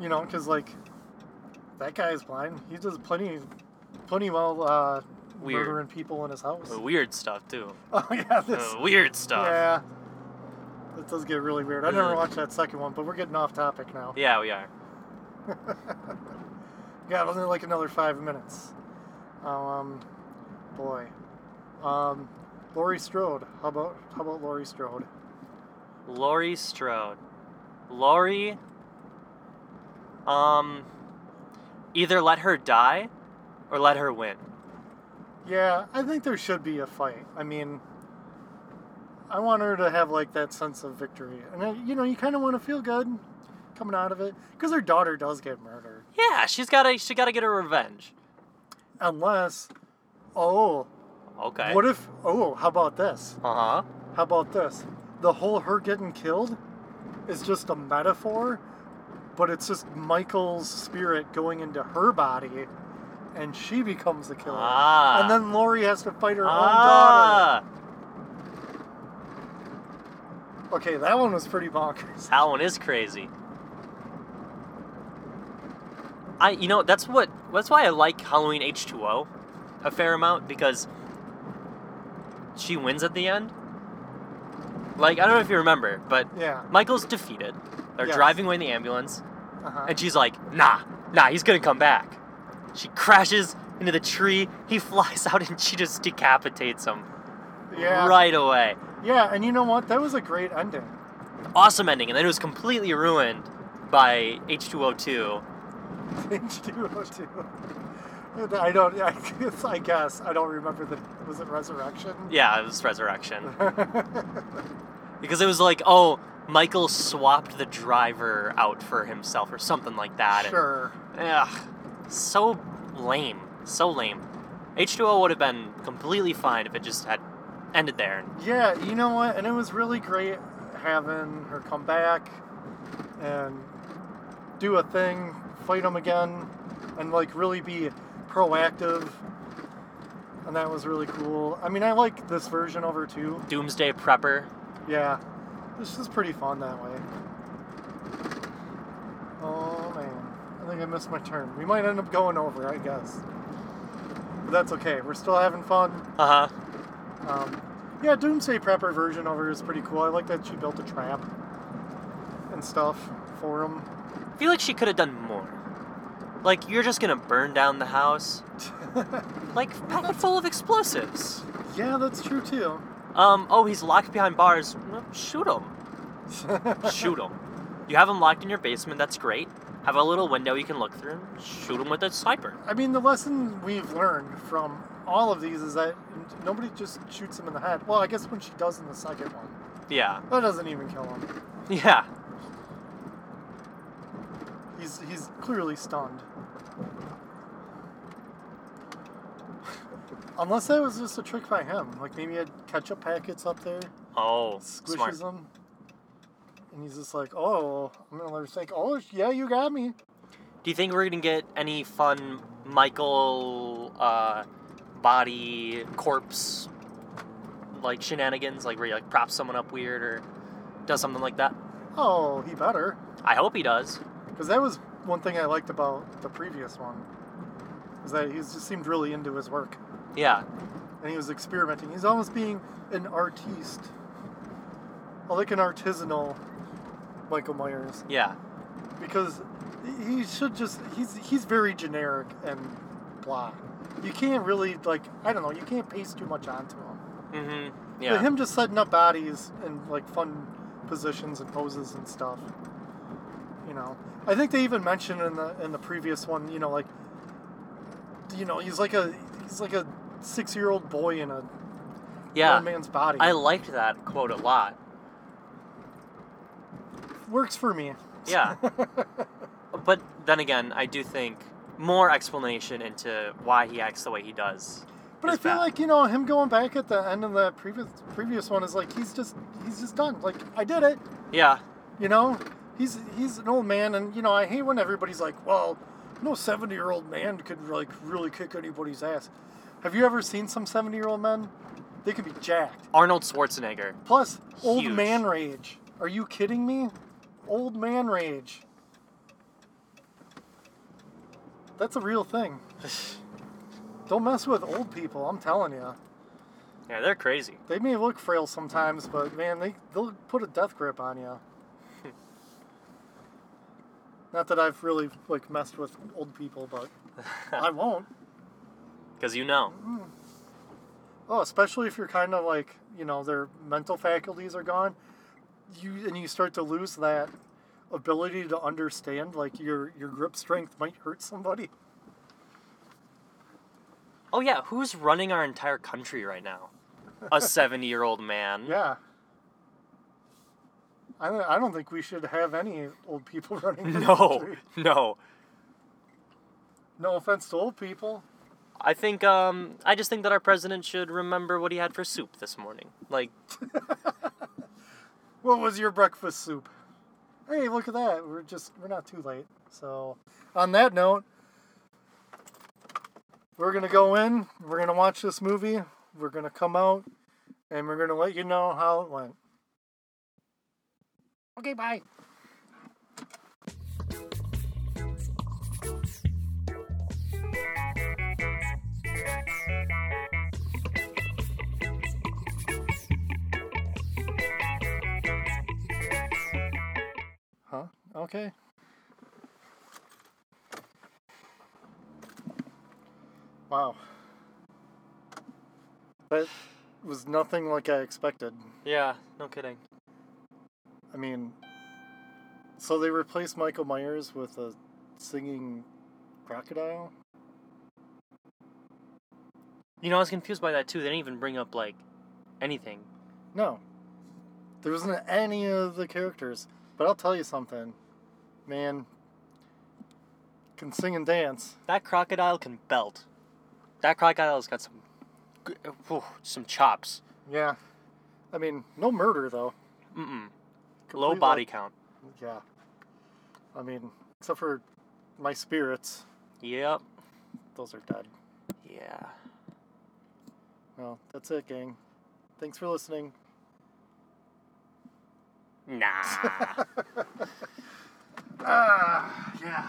You 0.00 0.08
know, 0.08 0.20
because 0.22 0.46
like 0.46 0.68
that 1.78 1.94
guy 1.94 2.10
is 2.10 2.22
blind. 2.24 2.60
He 2.70 2.76
does 2.76 2.98
plenty, 2.98 3.40
plenty 4.06 4.30
well 4.30 4.62
uh, 4.62 5.00
Weird. 5.40 5.66
murdering 5.66 5.86
people 5.86 6.24
in 6.24 6.30
his 6.30 6.42
house. 6.42 6.70
Weird 6.70 7.14
stuff 7.14 7.46
too. 7.48 7.74
Oh 7.92 8.06
yeah, 8.10 8.40
this. 8.40 8.74
Uh, 8.74 8.80
weird 8.80 9.14
stuff. 9.16 9.46
Yeah, 9.46 9.80
it 10.98 11.08
does 11.08 11.24
get 11.24 11.40
really 11.40 11.64
weird. 11.64 11.84
I 11.84 11.90
never 11.90 12.14
watched 12.14 12.34
that 12.36 12.52
second 12.52 12.80
one, 12.80 12.92
but 12.92 13.06
we're 13.06 13.16
getting 13.16 13.36
off 13.36 13.52
topic 13.52 13.94
now. 13.94 14.12
Yeah, 14.16 14.40
we 14.40 14.50
are. 14.50 14.68
Yeah, 17.10 17.24
only 17.24 17.42
like 17.44 17.62
another 17.62 17.88
five 17.88 18.20
minutes. 18.20 18.74
Um, 19.42 20.00
boy, 20.76 21.06
um, 21.82 22.28
Laurie 22.74 22.98
Strode. 22.98 23.44
How 23.62 23.68
about 23.68 23.96
how 24.14 24.22
about 24.22 24.42
Laurie 24.42 24.66
Strode? 24.66 25.04
Laurie 26.06 26.56
Strode. 26.56 27.18
Laurie. 27.90 28.58
Um. 30.26 30.84
Either 31.94 32.20
let 32.20 32.40
her 32.40 32.56
die, 32.56 33.08
or 33.70 33.78
let 33.78 33.96
her 33.96 34.12
win. 34.12 34.36
Yeah, 35.48 35.86
I 35.94 36.02
think 36.02 36.22
there 36.22 36.36
should 36.36 36.62
be 36.62 36.78
a 36.78 36.86
fight. 36.86 37.24
I 37.34 37.42
mean, 37.42 37.80
I 39.30 39.40
want 39.40 39.62
her 39.62 39.74
to 39.76 39.90
have 39.90 40.10
like 40.10 40.32
that 40.34 40.52
sense 40.52 40.84
of 40.84 40.94
victory, 40.96 41.38
and 41.52 41.62
uh, 41.62 41.74
you 41.86 41.94
know, 41.94 42.02
you 42.04 42.14
kind 42.14 42.36
of 42.36 42.42
want 42.42 42.54
to 42.54 42.58
feel 42.58 42.82
good 42.82 43.08
coming 43.74 43.94
out 43.94 44.12
of 44.12 44.20
it 44.20 44.34
because 44.52 44.70
her 44.70 44.82
daughter 44.82 45.16
does 45.16 45.40
get 45.40 45.60
murdered. 45.60 46.04
Yeah, 46.16 46.44
she's 46.46 46.68
gotta. 46.68 46.98
She 46.98 47.14
gotta 47.14 47.32
get 47.32 47.42
her 47.42 47.54
revenge. 47.54 48.12
Unless, 49.00 49.68
oh, 50.36 50.86
Okay. 51.40 51.72
what 51.72 51.84
if? 51.84 52.08
Oh, 52.24 52.54
how 52.54 52.68
about 52.68 52.96
this? 52.96 53.36
Uh 53.44 53.54
huh. 53.54 53.82
How 54.16 54.22
about 54.24 54.52
this? 54.52 54.84
The 55.20 55.32
whole 55.32 55.60
her 55.60 55.78
getting 55.80 56.12
killed 56.12 56.56
is 57.28 57.42
just 57.42 57.70
a 57.70 57.76
metaphor, 57.76 58.60
but 59.36 59.50
it's 59.50 59.68
just 59.68 59.86
Michael's 59.94 60.68
spirit 60.68 61.32
going 61.32 61.60
into 61.60 61.82
her 61.82 62.12
body, 62.12 62.66
and 63.36 63.54
she 63.54 63.82
becomes 63.82 64.28
the 64.28 64.34
killer. 64.34 64.58
Ah. 64.58 65.20
And 65.20 65.30
then 65.30 65.52
Laurie 65.52 65.84
has 65.84 66.02
to 66.02 66.12
fight 66.12 66.36
her 66.38 66.44
own 66.44 66.50
daughter. 66.50 67.64
Ah. 67.64 67.64
Okay, 70.72 70.96
that 70.96 71.18
one 71.18 71.32
was 71.32 71.46
pretty 71.46 71.68
bonkers. 71.68 72.28
That 72.30 72.46
one 72.48 72.60
is 72.60 72.78
crazy. 72.78 73.30
I, 76.40 76.50
you 76.50 76.68
know, 76.68 76.82
that's 76.82 77.08
what. 77.08 77.30
That's 77.52 77.70
why 77.70 77.84
I 77.86 77.88
like 77.90 78.20
Halloween 78.20 78.62
H 78.62 78.86
two 78.86 79.04
O, 79.04 79.26
a 79.82 79.90
fair 79.90 80.14
amount 80.14 80.46
because 80.46 80.86
she 82.58 82.76
wins 82.76 83.02
at 83.02 83.14
the 83.14 83.28
end. 83.28 83.52
Like 84.96 85.18
I 85.18 85.26
don't 85.26 85.34
know 85.34 85.40
if 85.40 85.48
you 85.50 85.56
remember, 85.58 86.00
but 86.08 86.26
Yeah. 86.38 86.62
Michael's 86.70 87.04
defeated. 87.04 87.54
They're 87.96 88.06
Yes. 88.06 88.16
driving 88.16 88.46
away 88.46 88.56
in 88.56 88.60
the 88.60 88.70
ambulance, 88.72 89.22
Uh-huh. 89.64 89.86
and 89.88 89.98
she's 89.98 90.14
like, 90.16 90.34
"Nah, 90.52 90.80
nah, 91.12 91.26
he's 91.26 91.42
gonna 91.42 91.60
come 91.60 91.78
back." 91.78 92.18
She 92.74 92.88
crashes 92.88 93.56
into 93.80 93.92
the 93.92 94.00
tree. 94.00 94.48
He 94.66 94.78
flies 94.90 95.26
out, 95.26 95.48
and 95.48 95.58
she 95.60 95.76
just 95.76 96.02
decapitates 96.02 96.84
him 96.84 97.04
Yeah. 97.76 98.06
right 98.06 98.34
away. 98.34 98.76
Yeah, 99.04 99.30
and 99.32 99.44
you 99.44 99.52
know 99.52 99.62
what? 99.64 99.88
That 99.88 100.00
was 100.00 100.14
a 100.14 100.20
great 100.20 100.50
ending. 100.52 100.82
Awesome 101.54 101.88
ending, 101.88 102.10
and 102.10 102.16
then 102.16 102.24
it 102.24 102.28
was 102.28 102.38
completely 102.40 102.92
ruined 102.94 103.44
by 103.90 104.38
H 104.48 104.68
two 104.68 104.84
O 104.84 104.92
two. 104.92 105.40
H2O2. 106.30 107.28
I 108.60 108.72
don't. 108.72 109.00
I 109.00 109.12
guess, 109.40 109.64
I 109.64 109.78
guess 109.78 110.20
I 110.22 110.32
don't 110.32 110.48
remember 110.50 110.84
the. 110.84 110.98
Was 111.26 111.40
it 111.40 111.48
Resurrection? 111.48 112.14
Yeah, 112.30 112.58
it 112.60 112.64
was 112.64 112.82
Resurrection. 112.84 113.54
because 115.20 115.40
it 115.40 115.46
was 115.46 115.60
like, 115.60 115.82
oh, 115.86 116.18
Michael 116.48 116.88
swapped 116.88 117.58
the 117.58 117.66
driver 117.66 118.54
out 118.56 118.82
for 118.82 119.04
himself 119.04 119.52
or 119.52 119.58
something 119.58 119.96
like 119.96 120.16
that. 120.16 120.44
and- 120.44 120.50
sure. 120.50 120.92
ugh, 121.18 121.48
so 122.08 122.58
lame. 122.96 123.40
So 123.64 123.90
lame. 123.90 124.22
H2O 124.76 125.20
would 125.20 125.30
have 125.30 125.38
been 125.40 125.72
completely 125.84 126.32
fine 126.32 126.66
if 126.66 126.74
it 126.74 126.82
just 126.82 127.04
had 127.04 127.20
ended 127.74 127.98
there. 127.98 128.24
Yeah, 128.46 128.78
you 128.84 128.94
know 128.94 129.10
what? 129.10 129.36
And 129.36 129.46
it 129.46 129.50
was 129.50 129.72
really 129.72 129.98
great 129.98 130.38
having 130.82 131.44
her 131.50 131.60
come 131.68 131.84
back 131.84 132.30
and 133.20 133.58
do 134.60 134.76
a 134.76 134.82
thing, 134.84 135.34
fight 135.66 135.84
him 135.84 135.96
again, 135.96 136.48
and 136.98 137.10
like 137.12 137.34
really 137.34 137.60
be 137.60 137.90
proactive. 138.28 139.08
and 140.46 140.56
that 140.56 140.70
was 140.70 140.86
really 140.86 141.06
cool. 141.06 141.58
I 141.62 141.68
mean, 141.68 141.82
I 141.82 141.92
like 141.92 142.28
this 142.28 142.48
version 142.48 142.84
over 142.84 143.06
too. 143.06 143.42
Doomsday 143.48 143.92
Prepper. 143.92 144.44
Yeah, 144.88 145.18
this 145.78 145.98
is 145.98 146.08
pretty 146.08 146.32
fun 146.32 146.60
that 146.60 146.82
way. 146.82 146.98
Oh 149.42 149.92
man, 149.94 150.26
I 150.64 150.68
think 150.68 150.80
I 150.82 150.86
missed 150.86 151.10
my 151.10 151.18
turn. 151.18 151.56
We 151.56 151.64
might 151.64 151.84
end 151.84 151.98
up 151.98 152.10
going 152.12 152.36
over, 152.36 152.68
I 152.68 152.78
guess. 152.78 153.18
But 154.44 154.52
that's 154.52 154.72
okay. 154.72 155.00
We're 155.00 155.14
still 155.14 155.36
having 155.36 155.62
fun. 155.62 155.90
Uh 156.18 156.48
huh. 156.48 157.28
Um, 157.28 157.60
yeah, 158.02 158.16
Doomsday 158.16 158.58
Prepper 158.58 158.92
version 158.94 159.26
over 159.26 159.50
is 159.50 159.60
pretty 159.62 159.82
cool. 159.82 160.00
I 160.00 160.08
like 160.08 160.26
that 160.28 160.46
she 160.46 160.54
built 160.54 160.78
a 160.78 160.82
trap 160.84 161.20
and 162.52 162.64
stuff 162.64 163.10
for 163.40 163.62
him. 163.64 163.82
I 164.34 164.36
feel 164.38 164.48
like 164.50 164.60
she 164.60 164.72
could 164.72 164.88
have 164.88 164.96
done 164.96 165.14
more. 165.22 165.46
Like 166.44 166.68
you're 166.68 166.82
just 166.82 167.00
gonna 167.00 167.16
burn 167.16 167.52
down 167.54 167.78
the 167.78 167.86
house. 167.86 168.42
Like 169.54 169.70
pack 169.88 170.08
it 170.08 170.14
full 170.14 170.38
of 170.38 170.44
explosives. 170.44 171.42
yeah, 171.76 171.96
that's 171.98 172.22
true 172.22 172.40
too. 172.40 172.80
Um. 173.14 173.46
Oh, 173.50 173.64
he's 173.64 173.82
locked 173.82 174.12
behind 174.12 174.36
bars. 174.36 174.76
Well, 174.90 175.04
Shoot 175.12 175.46
him. 175.48 175.64
Shoot 176.92 177.18
him. 177.18 177.32
You 177.88 177.96
have 177.96 178.08
him 178.08 178.20
locked 178.20 178.42
in 178.44 178.50
your 178.50 178.58
basement. 178.58 178.98
That's 178.98 179.16
great. 179.18 179.48
Have 179.84 179.96
a 179.96 180.02
little 180.02 180.28
window 180.28 180.54
you 180.54 180.64
can 180.64 180.78
look 180.78 180.92
through. 180.92 181.18
Shoot 181.42 181.80
him 181.80 181.88
with 181.88 182.02
a 182.02 182.10
sniper. 182.10 182.54
I 182.66 182.74
mean, 182.74 182.92
the 182.92 183.00
lesson 183.00 183.60
we've 183.62 183.90
learned 183.94 184.38
from 184.42 184.82
all 185.06 185.32
of 185.32 185.40
these 185.40 185.62
is 185.62 185.74
that 185.74 185.94
nobody 186.44 186.68
just 186.76 187.00
shoots 187.10 187.38
him 187.38 187.48
in 187.48 187.54
the 187.54 187.60
head. 187.60 187.86
Well, 187.88 187.98
I 187.98 188.06
guess 188.06 188.26
when 188.26 188.40
she 188.40 188.50
does 188.58 188.78
in 188.78 188.86
the 188.86 188.94
second 188.94 189.32
one, 189.32 189.48
Yeah. 189.88 190.20
that 190.30 190.40
doesn't 190.40 190.68
even 190.68 190.88
kill 190.90 191.04
him. 191.04 191.42
Yeah. 191.70 192.04
He's 194.88 195.00
he's 195.08 195.28
clearly 195.40 195.76
stunned. 195.76 196.20
Unless 200.38 200.68
that 200.68 200.80
was 200.80 200.98
just 200.98 201.18
a 201.18 201.22
trick 201.22 201.48
by 201.48 201.62
him. 201.64 201.90
Like 202.00 202.16
maybe 202.16 202.32
he 202.32 202.38
had 202.38 202.50
ketchup 202.68 203.00
packets 203.00 203.44
up 203.44 203.62
there, 203.64 203.80
Oh, 204.16 204.58
squishes 204.62 204.94
smart. 204.94 205.18
them, 205.18 205.46
and 206.72 206.82
he's 206.82 206.94
just 206.96 207.12
like, 207.12 207.34
"Oh, 207.34 207.90
I'm 208.10 208.18
gonna 208.18 208.32
let 208.32 208.40
her 208.40 208.46
think. 208.46 208.70
Oh, 208.74 209.00
yeah, 209.10 209.30
you 209.30 209.48
got 209.48 209.72
me." 209.72 209.92
Do 210.62 210.70
you 210.70 210.74
think 210.74 210.92
we're 210.92 211.04
gonna 211.08 211.20
get 211.20 211.44
any 211.56 211.84
fun 211.84 212.40
Michael 212.64 213.92
uh, 213.98 214.44
body 215.02 215.84
corpse 215.96 216.68
like 217.82 218.00
shenanigans, 218.00 218.64
like 218.64 218.78
where 218.78 218.86
he 218.86 218.92
like 218.94 219.10
props 219.10 219.34
someone 219.34 219.56
up 219.56 219.70
weird 219.72 220.02
or 220.02 220.22
does 220.86 221.00
something 221.00 221.22
like 221.22 221.36
that? 221.36 221.54
Oh, 221.96 222.42
he 222.42 222.54
better, 222.54 222.96
I 223.24 223.34
hope 223.34 223.54
he 223.56 223.62
does. 223.62 223.98
Because 224.38 224.46
that 224.46 224.62
was 224.62 224.76
one 225.04 225.18
thing 225.20 225.36
I 225.36 225.46
liked 225.46 225.68
about 225.68 226.22
the 226.22 226.28
previous 226.28 226.78
one. 226.78 226.94
Was 228.04 228.12
that 228.12 228.28
he 228.30 228.38
just 228.38 228.60
seemed 228.62 228.86
really 228.86 229.12
into 229.12 229.34
his 229.34 229.50
work. 229.50 229.76
Yeah. 230.16 230.44
and 231.02 231.10
he 231.10 231.16
was 231.16 231.28
experimenting. 231.28 231.90
He's 231.90 232.04
almost 232.04 232.32
being 232.32 232.60
an 232.92 233.08
artiste, 233.08 233.90
like 235.28 235.50
an 235.50 235.58
artisanal 235.58 236.36
Michael 237.30 237.54
Myers, 237.54 238.04
Yeah. 238.08 238.34
because 239.00 239.42
he 240.06 240.22
should 240.24 240.54
just 240.56 240.80
he's 240.96 241.16
he's 241.16 241.44
very 241.44 241.74
generic 241.74 242.28
and 242.44 242.58
blah. 243.22 243.52
You 244.04 244.12
can't 244.12 244.44
really 244.44 244.76
like 244.84 245.02
I 245.24 245.32
don't 245.32 245.42
know. 245.42 245.50
You 245.50 245.62
can't 245.62 245.88
paste 245.90 246.16
too 246.18 246.26
much 246.26 246.46
onto 246.46 246.76
him. 246.76 246.98
Mm-hmm. 247.32 247.76
But 247.98 248.04
Yeah. 248.04 248.20
him 248.20 248.36
just 248.36 248.54
setting 248.54 248.78
up 248.78 248.90
bodies 248.90 249.50
in 249.66 249.86
like 249.88 250.08
fun 250.08 250.46
positions 250.86 251.40
and 251.40 251.52
poses 251.52 251.94
and 251.94 252.06
stuff. 252.08 252.38
You 253.68 253.74
know, 253.74 253.96
I 254.26 254.34
think 254.34 254.50
they 254.50 254.64
even 254.64 254.82
mentioned 254.82 255.20
in 255.20 255.36
the 255.36 255.54
in 255.62 255.72
the 255.72 255.78
previous 255.78 256.26
one. 256.26 256.50
You 256.50 256.58
know, 256.58 256.70
like 256.70 256.86
you 258.36 258.44
know 258.44 258.58
he's 258.58 258.78
like 258.78 258.94
a 258.94 259.14
he's 259.42 259.60
like 259.60 259.74
a 259.74 259.86
six 260.20 260.56
year 260.56 260.70
old 260.70 260.88
boy 260.88 261.20
in 261.20 261.30
a 261.30 261.44
yeah. 262.34 262.52
grown 262.52 262.64
man's 262.64 262.88
body. 262.88 263.18
I 263.20 263.32
liked 263.32 263.70
that 263.72 264.04
quote 264.04 264.30
a 264.30 264.36
lot. 264.36 264.78
Works 267.30 267.56
for 267.56 267.74
me. 267.74 267.92
Yeah. 268.26 268.56
But 269.84 270.00
then 270.26 270.40
again, 270.40 270.72
I 270.72 270.86
do 270.86 271.04
think 271.04 271.38
more 271.76 272.10
explanation 272.10 272.82
into 272.82 273.32
why 273.44 273.66
he 273.66 273.80
acts 273.80 274.04
the 274.04 274.10
way 274.10 274.22
he 274.22 274.32
does. 274.32 274.84
But 275.20 275.30
I 275.30 275.36
feel 275.36 275.52
bad. 275.52 275.58
like 275.58 275.78
you 275.78 275.86
know 275.86 276.04
him 276.04 276.26
going 276.26 276.48
back 276.48 276.76
at 276.76 276.88
the 276.88 277.00
end 277.08 277.24
of 277.24 277.32
the 277.32 277.52
previous 277.52 277.88
previous 278.14 278.50
one 278.50 278.62
is 278.62 278.74
like 278.74 278.92
he's 278.96 279.12
just 279.12 279.36
he's 279.64 279.80
just 279.80 279.96
done. 279.96 280.20
Like 280.22 280.36
I 280.56 280.64
did 280.64 280.82
it. 280.82 280.98
Yeah. 281.32 281.58
You 281.98 282.08
know, 282.08 282.38
he's 282.78 282.98
he's 283.16 283.38
an 283.38 283.48
old 283.48 283.66
man, 283.66 283.94
and 283.94 284.14
you 284.16 284.22
know 284.22 284.32
I 284.32 284.46
hate 284.46 284.62
when 284.62 284.78
everybody's 284.78 285.20
like, 285.20 285.44
well, 285.46 285.76
no 286.22 286.34
seventy 286.34 286.74
year 286.74 286.90
old 286.90 287.10
man 287.10 287.38
could 287.38 287.68
like 287.68 287.88
really 288.02 288.30
kick 288.30 288.54
anybody's 288.54 289.02
ass. 289.02 289.28
Have 289.82 289.94
you 289.94 290.06
ever 290.06 290.22
seen 290.22 290.48
some 290.48 290.64
seventy 290.64 290.96
year 290.96 291.08
old 291.08 291.20
men? 291.20 291.48
They 292.04 292.12
can 292.12 292.24
be 292.24 292.32
jacked. 292.40 292.86
Arnold 292.94 293.22
Schwarzenegger. 293.22 293.92
Plus, 294.04 294.40
old 294.62 294.82
Huge. 294.82 294.94
man 294.94 295.24
rage. 295.24 295.78
Are 296.00 296.08
you 296.08 296.26
kidding 296.26 296.64
me? 296.64 296.88
Old 297.46 297.76
man 297.76 298.06
rage. 298.06 298.62
That's 301.76 301.96
a 301.96 302.00
real 302.00 302.24
thing. 302.24 302.60
Don't 304.08 304.24
mess 304.24 304.46
with 304.46 304.62
old 304.62 304.90
people. 304.90 305.28
I'm 305.28 305.38
telling 305.38 305.72
you. 305.72 305.94
Yeah, 306.88 307.00
they're 307.00 307.14
crazy. 307.14 307.58
They 307.68 307.78
may 307.78 307.96
look 307.96 308.18
frail 308.18 308.46
sometimes, 308.46 309.06
but 309.06 309.36
man, 309.36 309.58
they 309.58 309.74
they'll 309.92 310.12
put 310.28 310.42
a 310.42 310.46
death 310.46 310.76
grip 310.76 311.00
on 311.00 311.18
you. 311.18 311.38
Not 314.32 314.48
that 314.48 314.58
I've 314.58 314.82
really 314.84 315.10
like 315.28 315.50
messed 315.50 315.78
with 315.78 315.96
old 316.16 316.34
people, 316.34 316.68
but 316.70 316.88
I 317.52 317.70
won't. 317.70 318.06
Because 319.16 319.34
you 319.34 319.44
know. 319.44 319.72
Mm. 319.86 320.00
Oh, 321.28 321.40
especially 321.40 321.88
if 321.88 321.98
you're 321.98 322.08
kind 322.08 322.34
of 322.34 322.44
like 322.44 322.76
you 322.98 323.04
know 323.04 323.22
their 323.22 323.48
mental 323.66 323.96
faculties 323.96 324.54
are 324.54 324.62
gone, 324.62 324.94
you 325.80 326.06
and 326.06 326.16
you 326.16 326.28
start 326.28 326.54
to 326.54 326.62
lose 326.62 326.96
that 326.96 327.30
ability 327.92 328.44
to 328.48 328.60
understand. 328.60 329.34
Like 329.34 329.58
your 329.58 329.92
your 329.98 330.08
grip 330.08 330.36
strength 330.36 330.76
might 330.78 330.94
hurt 331.04 331.22
somebody. 331.22 331.70
Oh 334.32 334.40
yeah, 334.40 334.62
who's 334.64 334.94
running 334.94 335.32
our 335.32 335.44
entire 335.44 335.78
country 335.78 336.24
right 336.24 336.44
now? 336.44 336.68
A 337.32 337.38
70-year-old 337.38 338.20
man. 338.20 338.66
Yeah. 338.68 338.96
I 341.20 341.28
don't, 341.28 341.42
I 341.42 341.58
don't 341.58 341.72
think 341.72 341.90
we 341.90 342.02
should 342.02 342.24
have 342.26 342.54
any 342.54 342.88
old 343.06 343.24
people 343.24 343.56
running. 343.62 343.92
the 343.92 344.00
No. 344.00 344.54
No. 344.76 345.16
No 346.98 347.16
offense 347.16 347.48
to 347.50 347.56
old 347.56 347.76
people. 347.76 348.22
I 348.80 348.94
think 348.94 349.24
um 349.24 349.74
I 349.84 349.94
just 349.94 350.08
think 350.08 350.22
that 350.22 350.30
our 350.32 350.40
president 350.40 350.84
should 350.84 351.10
remember 351.10 351.58
what 351.58 351.72
he 351.72 351.78
had 351.78 351.94
for 351.94 352.04
soup 352.04 352.38
this 352.38 352.56
morning. 352.56 352.90
Like 353.08 353.30
What 355.42 355.60
was 355.60 355.78
your 355.78 355.90
breakfast 355.90 356.40
soup? 356.40 356.68
Hey, 357.48 357.68
look 357.68 357.88
at 357.88 357.94
that. 357.94 358.26
We're 358.26 358.42
just 358.42 358.72
we're 358.80 358.88
not 358.88 359.06
too 359.06 359.22
late. 359.22 359.46
So, 359.70 360.16
on 360.54 360.72
that 360.72 360.92
note, 360.92 361.24
we're 363.56 363.72
going 363.72 363.84
to 363.84 363.88
go 363.90 364.14
in, 364.14 364.46
we're 364.62 364.76
going 364.76 364.88
to 364.88 364.94
watch 364.94 365.22
this 365.22 365.40
movie, 365.40 365.80
we're 366.18 366.30
going 366.30 366.44
to 366.44 366.50
come 366.50 366.74
out, 366.76 367.04
and 367.70 367.86
we're 367.86 367.96
going 367.96 368.08
to 368.08 368.14
let 368.14 368.34
you 368.34 368.44
know 368.44 368.74
how 368.74 369.02
it 369.02 369.10
went. 369.10 369.34
Okay, 371.58 371.74
bye. 371.74 372.00
Huh? 387.64 387.86
Okay. 388.14 388.52
Wow. 393.68 393.96
That 396.30 396.46
was 397.02 397.26
nothing 397.26 397.66
like 397.66 397.88
I 397.88 397.98
expected. 398.02 398.54
yeah, 398.84 399.14
no 399.40 399.48
kidding. 399.48 399.76
I 401.18 401.20
mean, 401.20 401.52
so 402.76 402.96
they 403.00 403.10
replaced 403.10 403.56
Michael 403.56 403.84
Myers 403.84 404.36
with 404.36 404.56
a 404.56 404.72
singing 405.16 405.82
crocodile? 406.46 407.10
You 410.00 410.10
know, 410.10 410.16
I 410.16 410.20
was 410.20 410.30
confused 410.30 410.62
by 410.62 410.70
that 410.70 410.86
too. 410.86 411.00
They 411.00 411.06
didn't 411.06 411.18
even 411.18 411.38
bring 411.38 411.58
up 411.58 411.74
like 411.74 411.96
anything. 412.60 413.00
No. 413.52 413.80
There 414.82 414.92
wasn't 414.92 415.18
any 415.26 415.66
of 415.66 415.96
the 415.96 416.06
characters. 416.06 416.68
But 416.96 417.08
I'll 417.08 417.16
tell 417.16 417.34
you 417.34 417.42
something. 417.42 417.94
Man, 418.68 419.04
can 420.76 420.92
sing 420.92 421.16
and 421.16 421.26
dance. 421.26 421.74
That 421.88 422.04
crocodile 422.04 422.58
can 422.58 422.78
belt. 422.86 423.24
That 424.02 424.18
crocodile's 424.18 424.68
got 424.68 424.82
some 424.82 425.02
whew, 426.06 426.22
some 426.44 426.64
chops. 426.64 427.22
Yeah. 427.50 427.74
I 428.52 428.58
mean, 428.58 428.84
no 428.96 429.10
murder, 429.10 429.50
though. 429.50 429.74
Mm-mm. 430.16 430.50
Low 431.12 431.34
body 431.34 431.62
like- 431.62 431.68
count. 431.68 431.92
Yeah. 432.42 432.60
I 433.76 433.82
mean, 433.82 434.10
except 434.40 434.58
for 434.58 434.80
my 435.38 435.52
spirits, 435.52 436.24
Yep. 436.60 437.00
those 437.76 437.94
are 437.94 438.00
dead. 438.12 438.26
Yeah. 438.88 439.26
Well, 440.96 441.18
that's 441.32 441.50
it, 441.50 441.66
gang. 441.68 441.96
Thanks 442.58 442.76
for 442.78 442.88
listening. 442.88 443.32
Nah. 445.86 446.04
Ah, 448.60 449.52
yeah. 449.62 449.88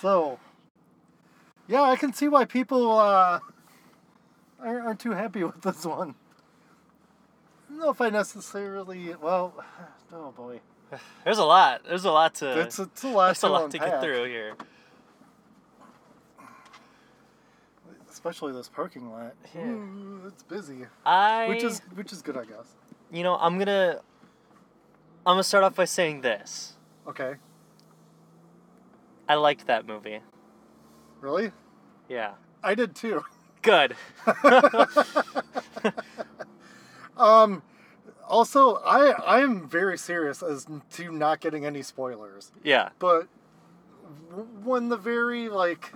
So, 0.00 0.38
yeah, 1.68 1.82
I 1.82 1.94
can 1.96 2.12
see 2.12 2.26
why 2.26 2.44
people 2.46 2.90
uh, 2.98 3.38
aren't 4.60 4.98
too 5.00 5.12
happy 5.12 5.44
with 5.44 5.62
this 5.62 5.86
one. 5.86 6.16
I 7.84 7.86
don't 7.86 7.98
know 7.98 8.06
if 8.06 8.14
I 8.14 8.16
necessarily. 8.16 9.14
Well, 9.20 9.52
oh 10.14 10.30
boy, 10.30 10.60
There's 11.22 11.36
a 11.36 11.44
lot. 11.44 11.82
There's 11.86 12.06
a 12.06 12.10
lot 12.10 12.34
to. 12.36 12.60
it's, 12.60 12.78
it's 12.78 13.02
a 13.04 13.08
lot 13.08 13.26
there's 13.26 13.40
to 13.40 13.46
a 13.46 13.48
lot 13.48 13.70
to 13.70 13.78
get 13.78 14.00
through 14.00 14.24
here. 14.24 14.54
especially 18.10 18.54
this 18.54 18.70
parking 18.70 19.12
lot. 19.12 19.34
Yeah. 19.54 19.66
Ooh, 19.66 20.22
it's 20.26 20.42
busy, 20.44 20.86
I. 21.04 21.46
which 21.48 21.62
is 21.62 21.82
which 21.94 22.10
is 22.10 22.22
good, 22.22 22.38
I 22.38 22.46
guess. 22.46 22.72
You 23.12 23.22
know, 23.22 23.36
I'm 23.36 23.58
gonna. 23.58 24.00
I'm 25.26 25.34
gonna 25.34 25.42
start 25.42 25.62
off 25.62 25.74
by 25.74 25.84
saying 25.84 26.22
this. 26.22 26.78
Okay, 27.06 27.34
I 29.28 29.34
liked 29.34 29.66
that 29.66 29.86
movie. 29.86 30.20
really? 31.20 31.52
Yeah. 32.08 32.32
I 32.62 32.74
did 32.74 32.94
too. 32.94 33.24
Good. 33.60 33.94
Um, 37.16 37.62
also, 38.28 38.76
I 38.76 39.10
I 39.10 39.40
am 39.40 39.68
very 39.68 39.98
serious 39.98 40.42
as 40.42 40.66
to 40.92 41.12
not 41.12 41.40
getting 41.40 41.64
any 41.64 41.82
spoilers. 41.82 42.52
Yeah. 42.62 42.90
But 42.98 43.28
when 44.62 44.88
the 44.88 44.96
very 44.96 45.48
like 45.48 45.92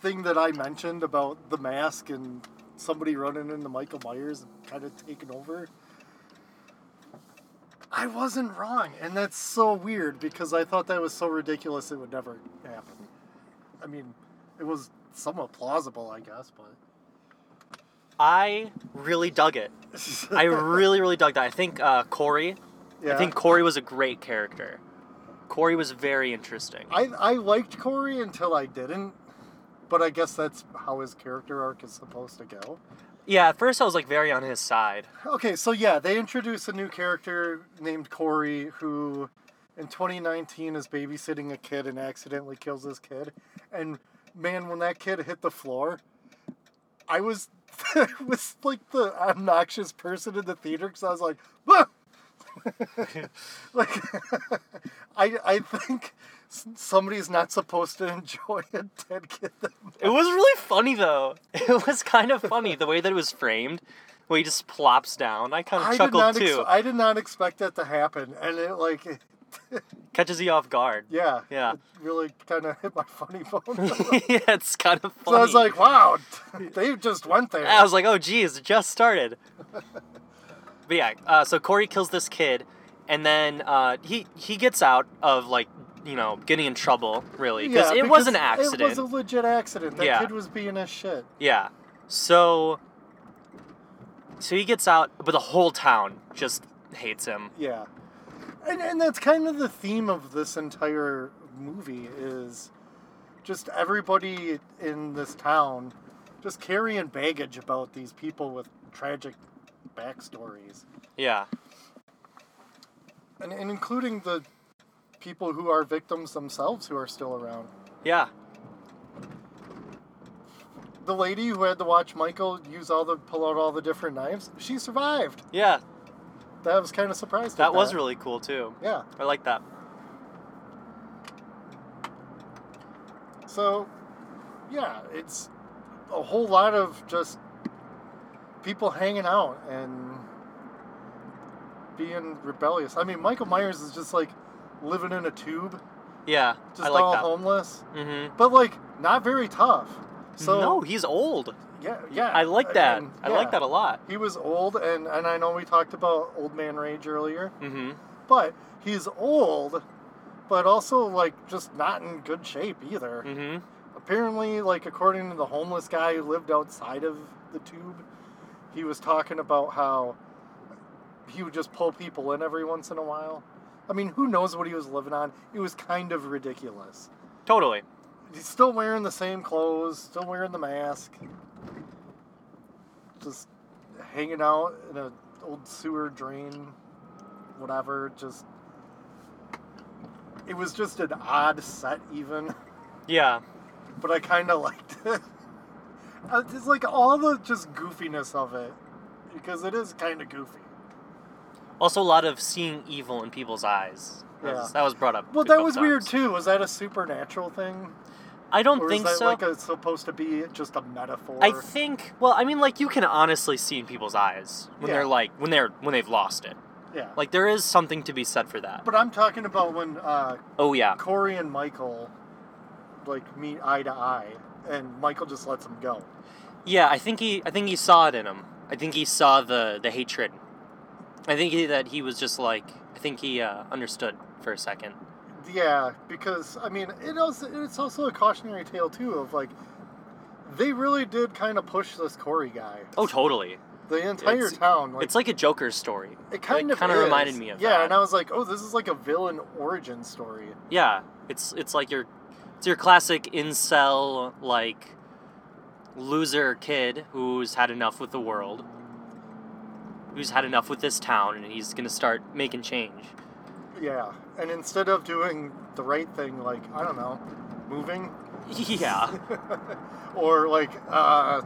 thing 0.00 0.22
that 0.22 0.38
I 0.38 0.52
mentioned 0.52 1.02
about 1.02 1.50
the 1.50 1.58
mask 1.58 2.10
and 2.10 2.46
somebody 2.76 3.16
running 3.16 3.50
into 3.50 3.68
Michael 3.68 4.00
Myers 4.04 4.42
and 4.42 4.66
kind 4.66 4.84
of 4.84 4.96
taking 5.06 5.30
over, 5.30 5.68
I 7.92 8.06
wasn't 8.06 8.56
wrong, 8.56 8.92
and 9.00 9.16
that's 9.16 9.36
so 9.36 9.74
weird 9.74 10.20
because 10.20 10.54
I 10.54 10.64
thought 10.64 10.86
that 10.86 11.00
was 11.00 11.12
so 11.12 11.26
ridiculous 11.26 11.90
it 11.90 11.96
would 11.96 12.12
never 12.12 12.38
happen. 12.64 12.94
I 13.82 13.86
mean, 13.86 14.14
it 14.58 14.64
was 14.64 14.90
somewhat 15.12 15.52
plausible, 15.52 16.10
I 16.10 16.20
guess, 16.20 16.52
but 16.56 16.72
I 18.20 18.70
really 18.92 19.30
dug 19.30 19.56
it. 19.56 19.72
I 20.30 20.42
really, 20.44 21.00
really 21.00 21.16
dug 21.16 21.34
that. 21.34 21.42
I 21.42 21.48
think 21.48 21.80
uh, 21.80 22.02
Corey. 22.04 22.54
yeah. 23.02 23.14
I 23.14 23.16
think 23.16 23.34
Corey 23.34 23.62
was 23.62 23.78
a 23.78 23.80
great 23.80 24.20
character. 24.20 24.78
Corey 25.48 25.74
was 25.74 25.92
very 25.92 26.34
interesting. 26.34 26.84
I, 26.92 27.08
I 27.18 27.32
liked 27.32 27.78
Corey 27.78 28.20
until 28.20 28.54
I 28.54 28.66
didn't, 28.66 29.14
but 29.88 30.02
I 30.02 30.10
guess 30.10 30.34
that's 30.34 30.66
how 30.76 31.00
his 31.00 31.14
character 31.14 31.62
arc 31.62 31.82
is 31.82 31.92
supposed 31.92 32.36
to 32.38 32.44
go. 32.44 32.78
Yeah, 33.24 33.48
at 33.48 33.58
first 33.58 33.80
I 33.80 33.86
was 33.86 33.94
like 33.94 34.06
very 34.06 34.30
on 34.30 34.42
his 34.42 34.60
side. 34.60 35.06
Okay, 35.24 35.56
so 35.56 35.72
yeah, 35.72 35.98
they 35.98 36.18
introduce 36.18 36.68
a 36.68 36.72
new 36.72 36.88
character 36.88 37.62
named 37.80 38.10
Corey 38.10 38.66
who 38.74 39.30
in 39.78 39.86
2019 39.88 40.76
is 40.76 40.86
babysitting 40.86 41.52
a 41.52 41.56
kid 41.56 41.86
and 41.86 41.98
accidentally 41.98 42.56
kills 42.56 42.82
this 42.82 42.98
kid. 42.98 43.32
And 43.72 43.98
man, 44.34 44.68
when 44.68 44.78
that 44.80 44.98
kid 44.98 45.22
hit 45.22 45.40
the 45.40 45.50
floor, 45.50 46.00
I 47.08 47.20
was 47.20 47.48
was 48.26 48.56
like 48.62 48.90
the 48.90 49.14
obnoxious 49.20 49.92
person 49.92 50.36
in 50.38 50.44
the 50.44 50.56
theater 50.56 50.88
because 50.88 51.02
I 51.02 51.10
was 51.10 51.20
like, 51.20 51.36
like 53.74 53.90
I 55.16 55.38
I 55.44 55.58
think 55.60 56.14
somebody's 56.48 57.30
not 57.30 57.52
supposed 57.52 57.98
to 57.98 58.12
enjoy 58.12 58.62
a 58.72 58.84
dead 59.08 59.28
kid. 59.28 59.52
It 60.00 60.08
was 60.08 60.26
really 60.26 60.60
funny 60.60 60.94
though. 60.94 61.36
It 61.54 61.86
was 61.86 62.02
kind 62.02 62.30
of 62.30 62.42
funny 62.42 62.74
the 62.74 62.86
way 62.86 63.00
that 63.00 63.12
it 63.12 63.14
was 63.14 63.30
framed, 63.30 63.80
where 64.26 64.38
he 64.38 64.44
just 64.44 64.66
plops 64.66 65.16
down. 65.16 65.52
I 65.52 65.62
kind 65.62 65.82
of 65.82 65.88
I 65.88 65.92
did 65.92 65.98
chuckled 65.98 66.36
too. 66.36 66.60
ex- 66.60 66.68
I 66.68 66.82
did 66.82 66.94
not 66.94 67.18
expect 67.18 67.58
that 67.58 67.74
to 67.76 67.84
happen, 67.84 68.34
and 68.40 68.58
it 68.58 68.74
like. 68.74 69.06
It, 69.06 69.18
Catches 70.12 70.40
you 70.40 70.50
off 70.50 70.68
guard. 70.68 71.06
Yeah. 71.10 71.40
Yeah. 71.50 71.72
It 71.74 71.78
really 72.02 72.30
kind 72.46 72.66
of 72.66 72.78
hit 72.82 72.94
my 72.94 73.04
funny 73.04 73.42
bone. 73.44 73.62
yeah, 74.28 74.40
it's 74.48 74.76
kind 74.76 75.00
of 75.04 75.12
so 75.24 75.24
funny. 75.24 75.36
I 75.38 75.40
was 75.42 75.54
like, 75.54 75.78
wow, 75.78 76.18
they 76.74 76.96
just 76.96 77.26
went 77.26 77.50
there. 77.52 77.66
I 77.66 77.82
was 77.82 77.92
like, 77.92 78.04
oh 78.04 78.18
geez, 78.18 78.56
it 78.56 78.64
just 78.64 78.90
started. 78.90 79.36
but 79.72 79.82
yeah, 80.96 81.12
uh, 81.26 81.44
so 81.44 81.58
Corey 81.58 81.86
kills 81.86 82.10
this 82.10 82.28
kid, 82.28 82.64
and 83.08 83.24
then 83.24 83.62
uh, 83.62 83.96
he 84.02 84.26
he 84.36 84.56
gets 84.56 84.82
out 84.82 85.06
of 85.22 85.46
like 85.46 85.68
you 86.04 86.16
know 86.16 86.38
getting 86.46 86.66
in 86.66 86.74
trouble 86.74 87.22
really 87.38 87.68
because 87.68 87.92
Yeah, 87.92 88.04
it 88.04 88.08
was 88.08 88.26
an 88.26 88.36
accident. 88.36 88.80
It 88.80 88.88
was 88.88 88.98
a 88.98 89.04
legit 89.04 89.44
accident. 89.44 89.96
That 89.96 90.06
Yeah. 90.06 90.18
kid 90.20 90.32
was 90.32 90.48
being 90.48 90.76
a 90.76 90.86
shit. 90.86 91.24
Yeah. 91.38 91.68
So 92.08 92.80
so 94.38 94.56
he 94.56 94.64
gets 94.64 94.88
out, 94.88 95.10
but 95.18 95.32
the 95.32 95.38
whole 95.38 95.70
town 95.70 96.18
just 96.34 96.64
hates 96.94 97.26
him. 97.26 97.50
Yeah. 97.58 97.84
And, 98.68 98.80
and 98.80 99.00
that's 99.00 99.18
kind 99.18 99.48
of 99.48 99.58
the 99.58 99.68
theme 99.68 100.08
of 100.08 100.32
this 100.32 100.56
entire 100.56 101.30
movie 101.58 102.08
is 102.18 102.70
just 103.42 103.68
everybody 103.70 104.58
in 104.80 105.14
this 105.14 105.34
town 105.34 105.92
just 106.42 106.60
carrying 106.60 107.06
baggage 107.06 107.58
about 107.58 107.92
these 107.92 108.12
people 108.12 108.50
with 108.50 108.68
tragic 108.92 109.34
backstories. 109.96 110.84
Yeah. 111.16 111.44
And, 113.40 113.52
and 113.52 113.70
including 113.70 114.20
the 114.20 114.42
people 115.20 115.52
who 115.52 115.68
are 115.68 115.84
victims 115.84 116.32
themselves 116.32 116.86
who 116.86 116.96
are 116.96 117.06
still 117.06 117.34
around. 117.34 117.68
Yeah. 118.04 118.28
the 121.06 121.14
lady 121.14 121.48
who 121.48 121.62
had 121.64 121.78
to 121.78 121.84
watch 121.84 122.14
Michael 122.14 122.60
use 122.70 122.88
all 122.90 123.04
the 123.04 123.16
pull 123.16 123.48
out 123.48 123.56
all 123.56 123.72
the 123.72 123.82
different 123.82 124.14
knives, 124.14 124.50
she 124.58 124.78
survived. 124.78 125.42
Yeah. 125.52 125.80
That 126.64 126.80
was 126.80 126.92
kind 126.92 127.10
of 127.10 127.16
surprised. 127.16 127.56
That 127.56 127.66
at 127.66 127.74
was 127.74 127.94
really 127.94 128.16
cool 128.16 128.38
too. 128.40 128.74
yeah. 128.82 129.02
I 129.18 129.24
like 129.24 129.44
that. 129.44 129.62
So, 133.46 133.88
yeah, 134.70 135.00
it's 135.12 135.48
a 136.12 136.22
whole 136.22 136.46
lot 136.46 136.74
of 136.74 137.02
just 137.08 137.38
people 138.62 138.90
hanging 138.90 139.24
out 139.26 139.60
and 139.68 140.18
being 141.96 142.36
rebellious. 142.42 142.96
I 142.96 143.04
mean, 143.04 143.20
Michael 143.20 143.46
Myers 143.46 143.80
is 143.80 143.92
just 143.92 144.14
like 144.14 144.30
living 144.82 145.12
in 145.12 145.26
a 145.26 145.30
tube, 145.30 145.80
Yeah. 146.26 146.54
just 146.76 146.90
like 146.90 147.02
all 147.02 147.12
that. 147.12 147.20
homeless, 147.22 147.84
Mhm. 147.94 148.30
but 148.36 148.52
like 148.52 148.74
not 149.00 149.24
very 149.24 149.48
tough. 149.48 149.88
So 150.36 150.60
no, 150.60 150.80
he's 150.80 151.04
old. 151.04 151.54
Yeah, 151.80 151.96
yeah. 152.10 152.28
I 152.30 152.42
like 152.42 152.74
that. 152.74 153.02
mean, 153.02 153.10
I 153.22 153.28
like 153.28 153.50
that 153.52 153.62
a 153.62 153.66
lot. 153.66 154.00
He 154.08 154.16
was 154.16 154.36
old, 154.36 154.76
and 154.76 155.06
and 155.06 155.26
I 155.26 155.36
know 155.38 155.52
we 155.52 155.64
talked 155.64 155.94
about 155.94 156.32
old 156.36 156.54
man 156.54 156.76
rage 156.76 157.06
earlier. 157.06 157.50
Mhm. 157.60 157.94
but 158.28 158.54
he's 158.84 159.08
old, 159.18 159.82
but 160.48 160.64
also 160.66 161.04
like 161.06 161.34
just 161.48 161.74
not 161.74 162.00
in 162.02 162.20
good 162.20 162.46
shape 162.46 162.76
either. 162.90 163.24
Mhm. 163.26 163.62
Apparently, 163.96 164.60
like 164.62 164.86
according 164.86 165.30
to 165.30 165.36
the 165.36 165.46
homeless 165.46 165.88
guy 165.88 166.14
who 166.16 166.22
lived 166.22 166.50
outside 166.50 167.02
of 167.04 167.16
the 167.52 167.58
tube, 167.60 167.96
he 168.74 168.84
was 168.84 169.00
talking 169.00 169.38
about 169.40 169.70
how 169.74 170.14
he 171.28 171.42
would 171.42 171.54
just 171.54 171.72
pull 171.72 171.92
people 171.92 172.32
in 172.32 172.42
every 172.42 172.64
once 172.64 172.90
in 172.90 172.98
a 172.98 173.02
while. 173.02 173.42
I 173.88 173.92
mean, 173.92 174.08
who 174.08 174.28
knows 174.28 174.56
what 174.56 174.66
he 174.68 174.74
was 174.74 174.86
living 174.88 175.12
on? 175.12 175.32
It 175.52 175.60
was 175.60 175.74
kind 175.74 176.12
of 176.12 176.26
ridiculous. 176.26 177.10
Totally. 177.46 177.82
He's 178.32 178.46
still 178.46 178.72
wearing 178.72 179.02
the 179.02 179.10
same 179.10 179.42
clothes, 179.42 179.98
still 179.98 180.24
wearing 180.24 180.52
the 180.52 180.58
mask, 180.58 181.12
just 183.22 183.48
hanging 184.12 184.40
out 184.40 184.74
in 184.90 184.96
an 184.96 185.12
old 185.44 185.66
sewer 185.66 186.08
drain, 186.10 186.68
whatever. 187.58 188.12
Just 188.16 188.44
it 190.46 190.54
was 190.54 190.72
just 190.72 191.00
an 191.00 191.12
odd 191.12 191.62
set, 191.62 192.00
even, 192.12 192.54
Yeah. 193.06 193.40
but 194.00 194.10
I 194.10 194.18
kind 194.20 194.50
of 194.50 194.62
liked 194.62 194.96
it. 195.04 195.20
Uh, 196.30 196.42
It's 196.52 196.66
like 196.66 196.84
all 196.86 197.16
the 197.16 197.38
just 197.38 197.72
goofiness 197.72 198.34
of 198.34 198.52
it, 198.54 198.74
because 199.32 199.64
it 199.64 199.72
is 199.72 199.94
kind 199.94 200.20
of 200.20 200.28
goofy. 200.28 200.58
Also, 201.80 202.02
a 202.02 202.04
lot 202.04 202.26
of 202.26 202.38
seeing 202.38 202.82
evil 202.86 203.22
in 203.22 203.30
people's 203.30 203.64
eyes. 203.64 204.22
That, 204.42 204.54
was, 204.54 204.68
Yeah. 204.68 204.72
that 204.74 204.84
was 204.84 204.92
brought 204.92 205.14
up. 205.14 205.32
Well, 205.32 205.44
that 205.44 205.62
was 205.62 205.78
weird 205.78 206.04
too. 206.04 206.30
Was 206.30 206.44
that 206.44 206.60
a 206.60 206.68
supernatural 206.68 207.48
thing, 207.48 207.90
I 208.52 208.62
don't 208.62 208.80
or 208.80 208.88
think 208.88 209.04
is 209.06 209.12
that 209.12 209.18
so. 209.18 209.24
like 209.26 209.42
a, 209.42 209.54
supposed 209.54 210.06
to 210.06 210.12
be 210.12 210.44
just 210.52 210.76
a 210.76 210.82
metaphor? 210.82 211.38
I 211.40 211.52
think. 211.52 212.12
Well, 212.20 212.32
I 212.36 212.44
mean, 212.44 212.58
like 212.60 212.80
you 212.80 212.88
can 212.88 213.04
honestly 213.04 213.56
see 213.56 213.78
in 213.78 213.86
people's 213.86 214.14
eyes 214.14 214.68
when 214.78 214.88
Yeah. 214.88 214.94
they're 214.96 215.06
like 215.06 215.30
when 215.40 215.50
they're 215.50 215.68
when 215.80 215.92
they've 215.92 216.08
lost 216.08 216.44
it. 216.44 216.56
yeah. 216.94 217.08
Like 217.16 217.30
there 217.30 217.48
is 217.48 217.64
something 217.64 218.02
to 218.04 218.12
be 218.12 218.24
said 218.24 218.48
for 218.48 218.60
that. 218.60 218.84
But 218.84 218.94
I'm 218.94 219.10
talking 219.10 219.44
about 219.44 219.74
when 219.74 219.98
uh, 219.98 220.36
Oh 220.58 220.72
yeah. 220.72 220.96
Corey 220.96 221.36
and 221.36 221.50
Michael 221.50 222.10
like 223.06 223.36
meet 223.36 223.58
eye 223.64 223.82
to 223.82 223.92
eye, 223.92 224.32
and 224.68 225.00
Michael 225.00 225.26
just 225.26 225.46
lets 225.46 225.64
him 225.66 225.76
go. 225.80 226.04
Yeah, 226.64 226.88
I 226.88 226.98
think 226.98 227.20
he 227.20 227.42
I 227.46 227.50
think 227.50 227.68
he 227.68 227.76
saw 227.76 228.08
it 228.08 228.14
in 228.14 228.26
him. 228.26 228.44
I 228.70 228.76
think 228.76 228.94
he 228.94 229.04
saw 229.04 229.40
the 229.40 229.78
the 229.82 229.90
hatred. 229.90 230.32
I 231.28 231.36
think 231.36 231.52
he, 231.52 231.66
that 231.66 231.88
he 231.88 232.02
was 232.02 232.18
just 232.18 232.38
like 232.38 232.64
I 232.94 232.98
think 232.98 233.20
he 233.20 233.40
uh, 233.40 233.64
understood 233.70 234.16
for 234.42 234.52
a 234.52 234.58
second. 234.58 234.94
Yeah, 235.52 235.92
because 236.08 236.56
I 236.62 236.68
mean, 236.68 236.88
it 237.02 237.16
also 237.18 237.62
it's 237.64 237.78
also 237.78 238.06
a 238.06 238.12
cautionary 238.12 238.64
tale 238.64 238.90
too 238.90 239.14
of 239.14 239.32
like 239.32 239.50
they 240.56 240.72
really 240.72 241.04
did 241.04 241.34
kind 241.34 241.58
of 241.58 241.66
push 241.66 241.96
this 241.96 242.16
Corey 242.16 242.50
guy. 242.50 242.80
Oh, 242.96 243.06
totally. 243.06 243.58
The 243.88 244.08
entire 244.08 244.46
It's- 244.46 244.56
town, 244.56 244.92
like, 244.92 245.02
It's 245.04 245.14
like 245.16 245.26
a 245.28 245.32
Joker 245.32 245.70
story. 245.72 246.16
it 246.30 246.42
kind 246.42 246.70
of 246.70 246.78
kind 246.78 246.92
of 246.92 246.98
reminded 246.98 247.34
me 247.36 247.50
of 247.50 247.60
yeah, 247.60 247.70
that. 247.70 247.84
and 247.86 247.92
I 247.94 247.98
was 247.98 248.12
like, 248.12 248.30
oh, 248.32 248.44
this 248.44 248.60
is 248.62 248.72
like 248.74 248.86
a 248.88 248.94
villain 248.94 249.40
origin 249.58 250.04
story. 250.04 250.48
Yeah, 250.70 251.00
it's 251.28 251.52
it's 251.56 251.74
like 251.74 251.90
your 251.90 252.06
it's 252.58 252.66
your 252.66 252.76
classic 252.76 253.24
incel 253.32 254.32
like 254.40 254.94
loser 255.96 256.54
kid 256.54 257.04
who's 257.12 257.54
had 257.54 257.70
enough 257.70 257.98
with 258.00 258.10
the 258.12 258.20
world, 258.20 258.64
who's 260.14 260.30
had 260.30 260.44
enough 260.44 260.68
with 260.70 260.80
this 260.80 260.98
town, 261.00 261.36
and 261.36 261.46
he's 261.46 261.74
gonna 261.74 261.88
start 261.88 262.22
making 262.34 262.62
change. 262.62 263.04
Yeah, 263.80 264.12
and 264.40 264.50
instead 264.50 264.88
of 264.88 265.04
doing 265.04 265.52
the 265.76 265.82
right 265.82 266.08
thing, 266.16 266.42
like 266.42 266.62
I 266.74 266.82
don't 266.84 266.96
know, 266.96 267.20
moving, 267.68 268.10
Yeah, 268.56 269.16
or 270.14 270.48
like 270.48 270.70
uh, 270.88 271.42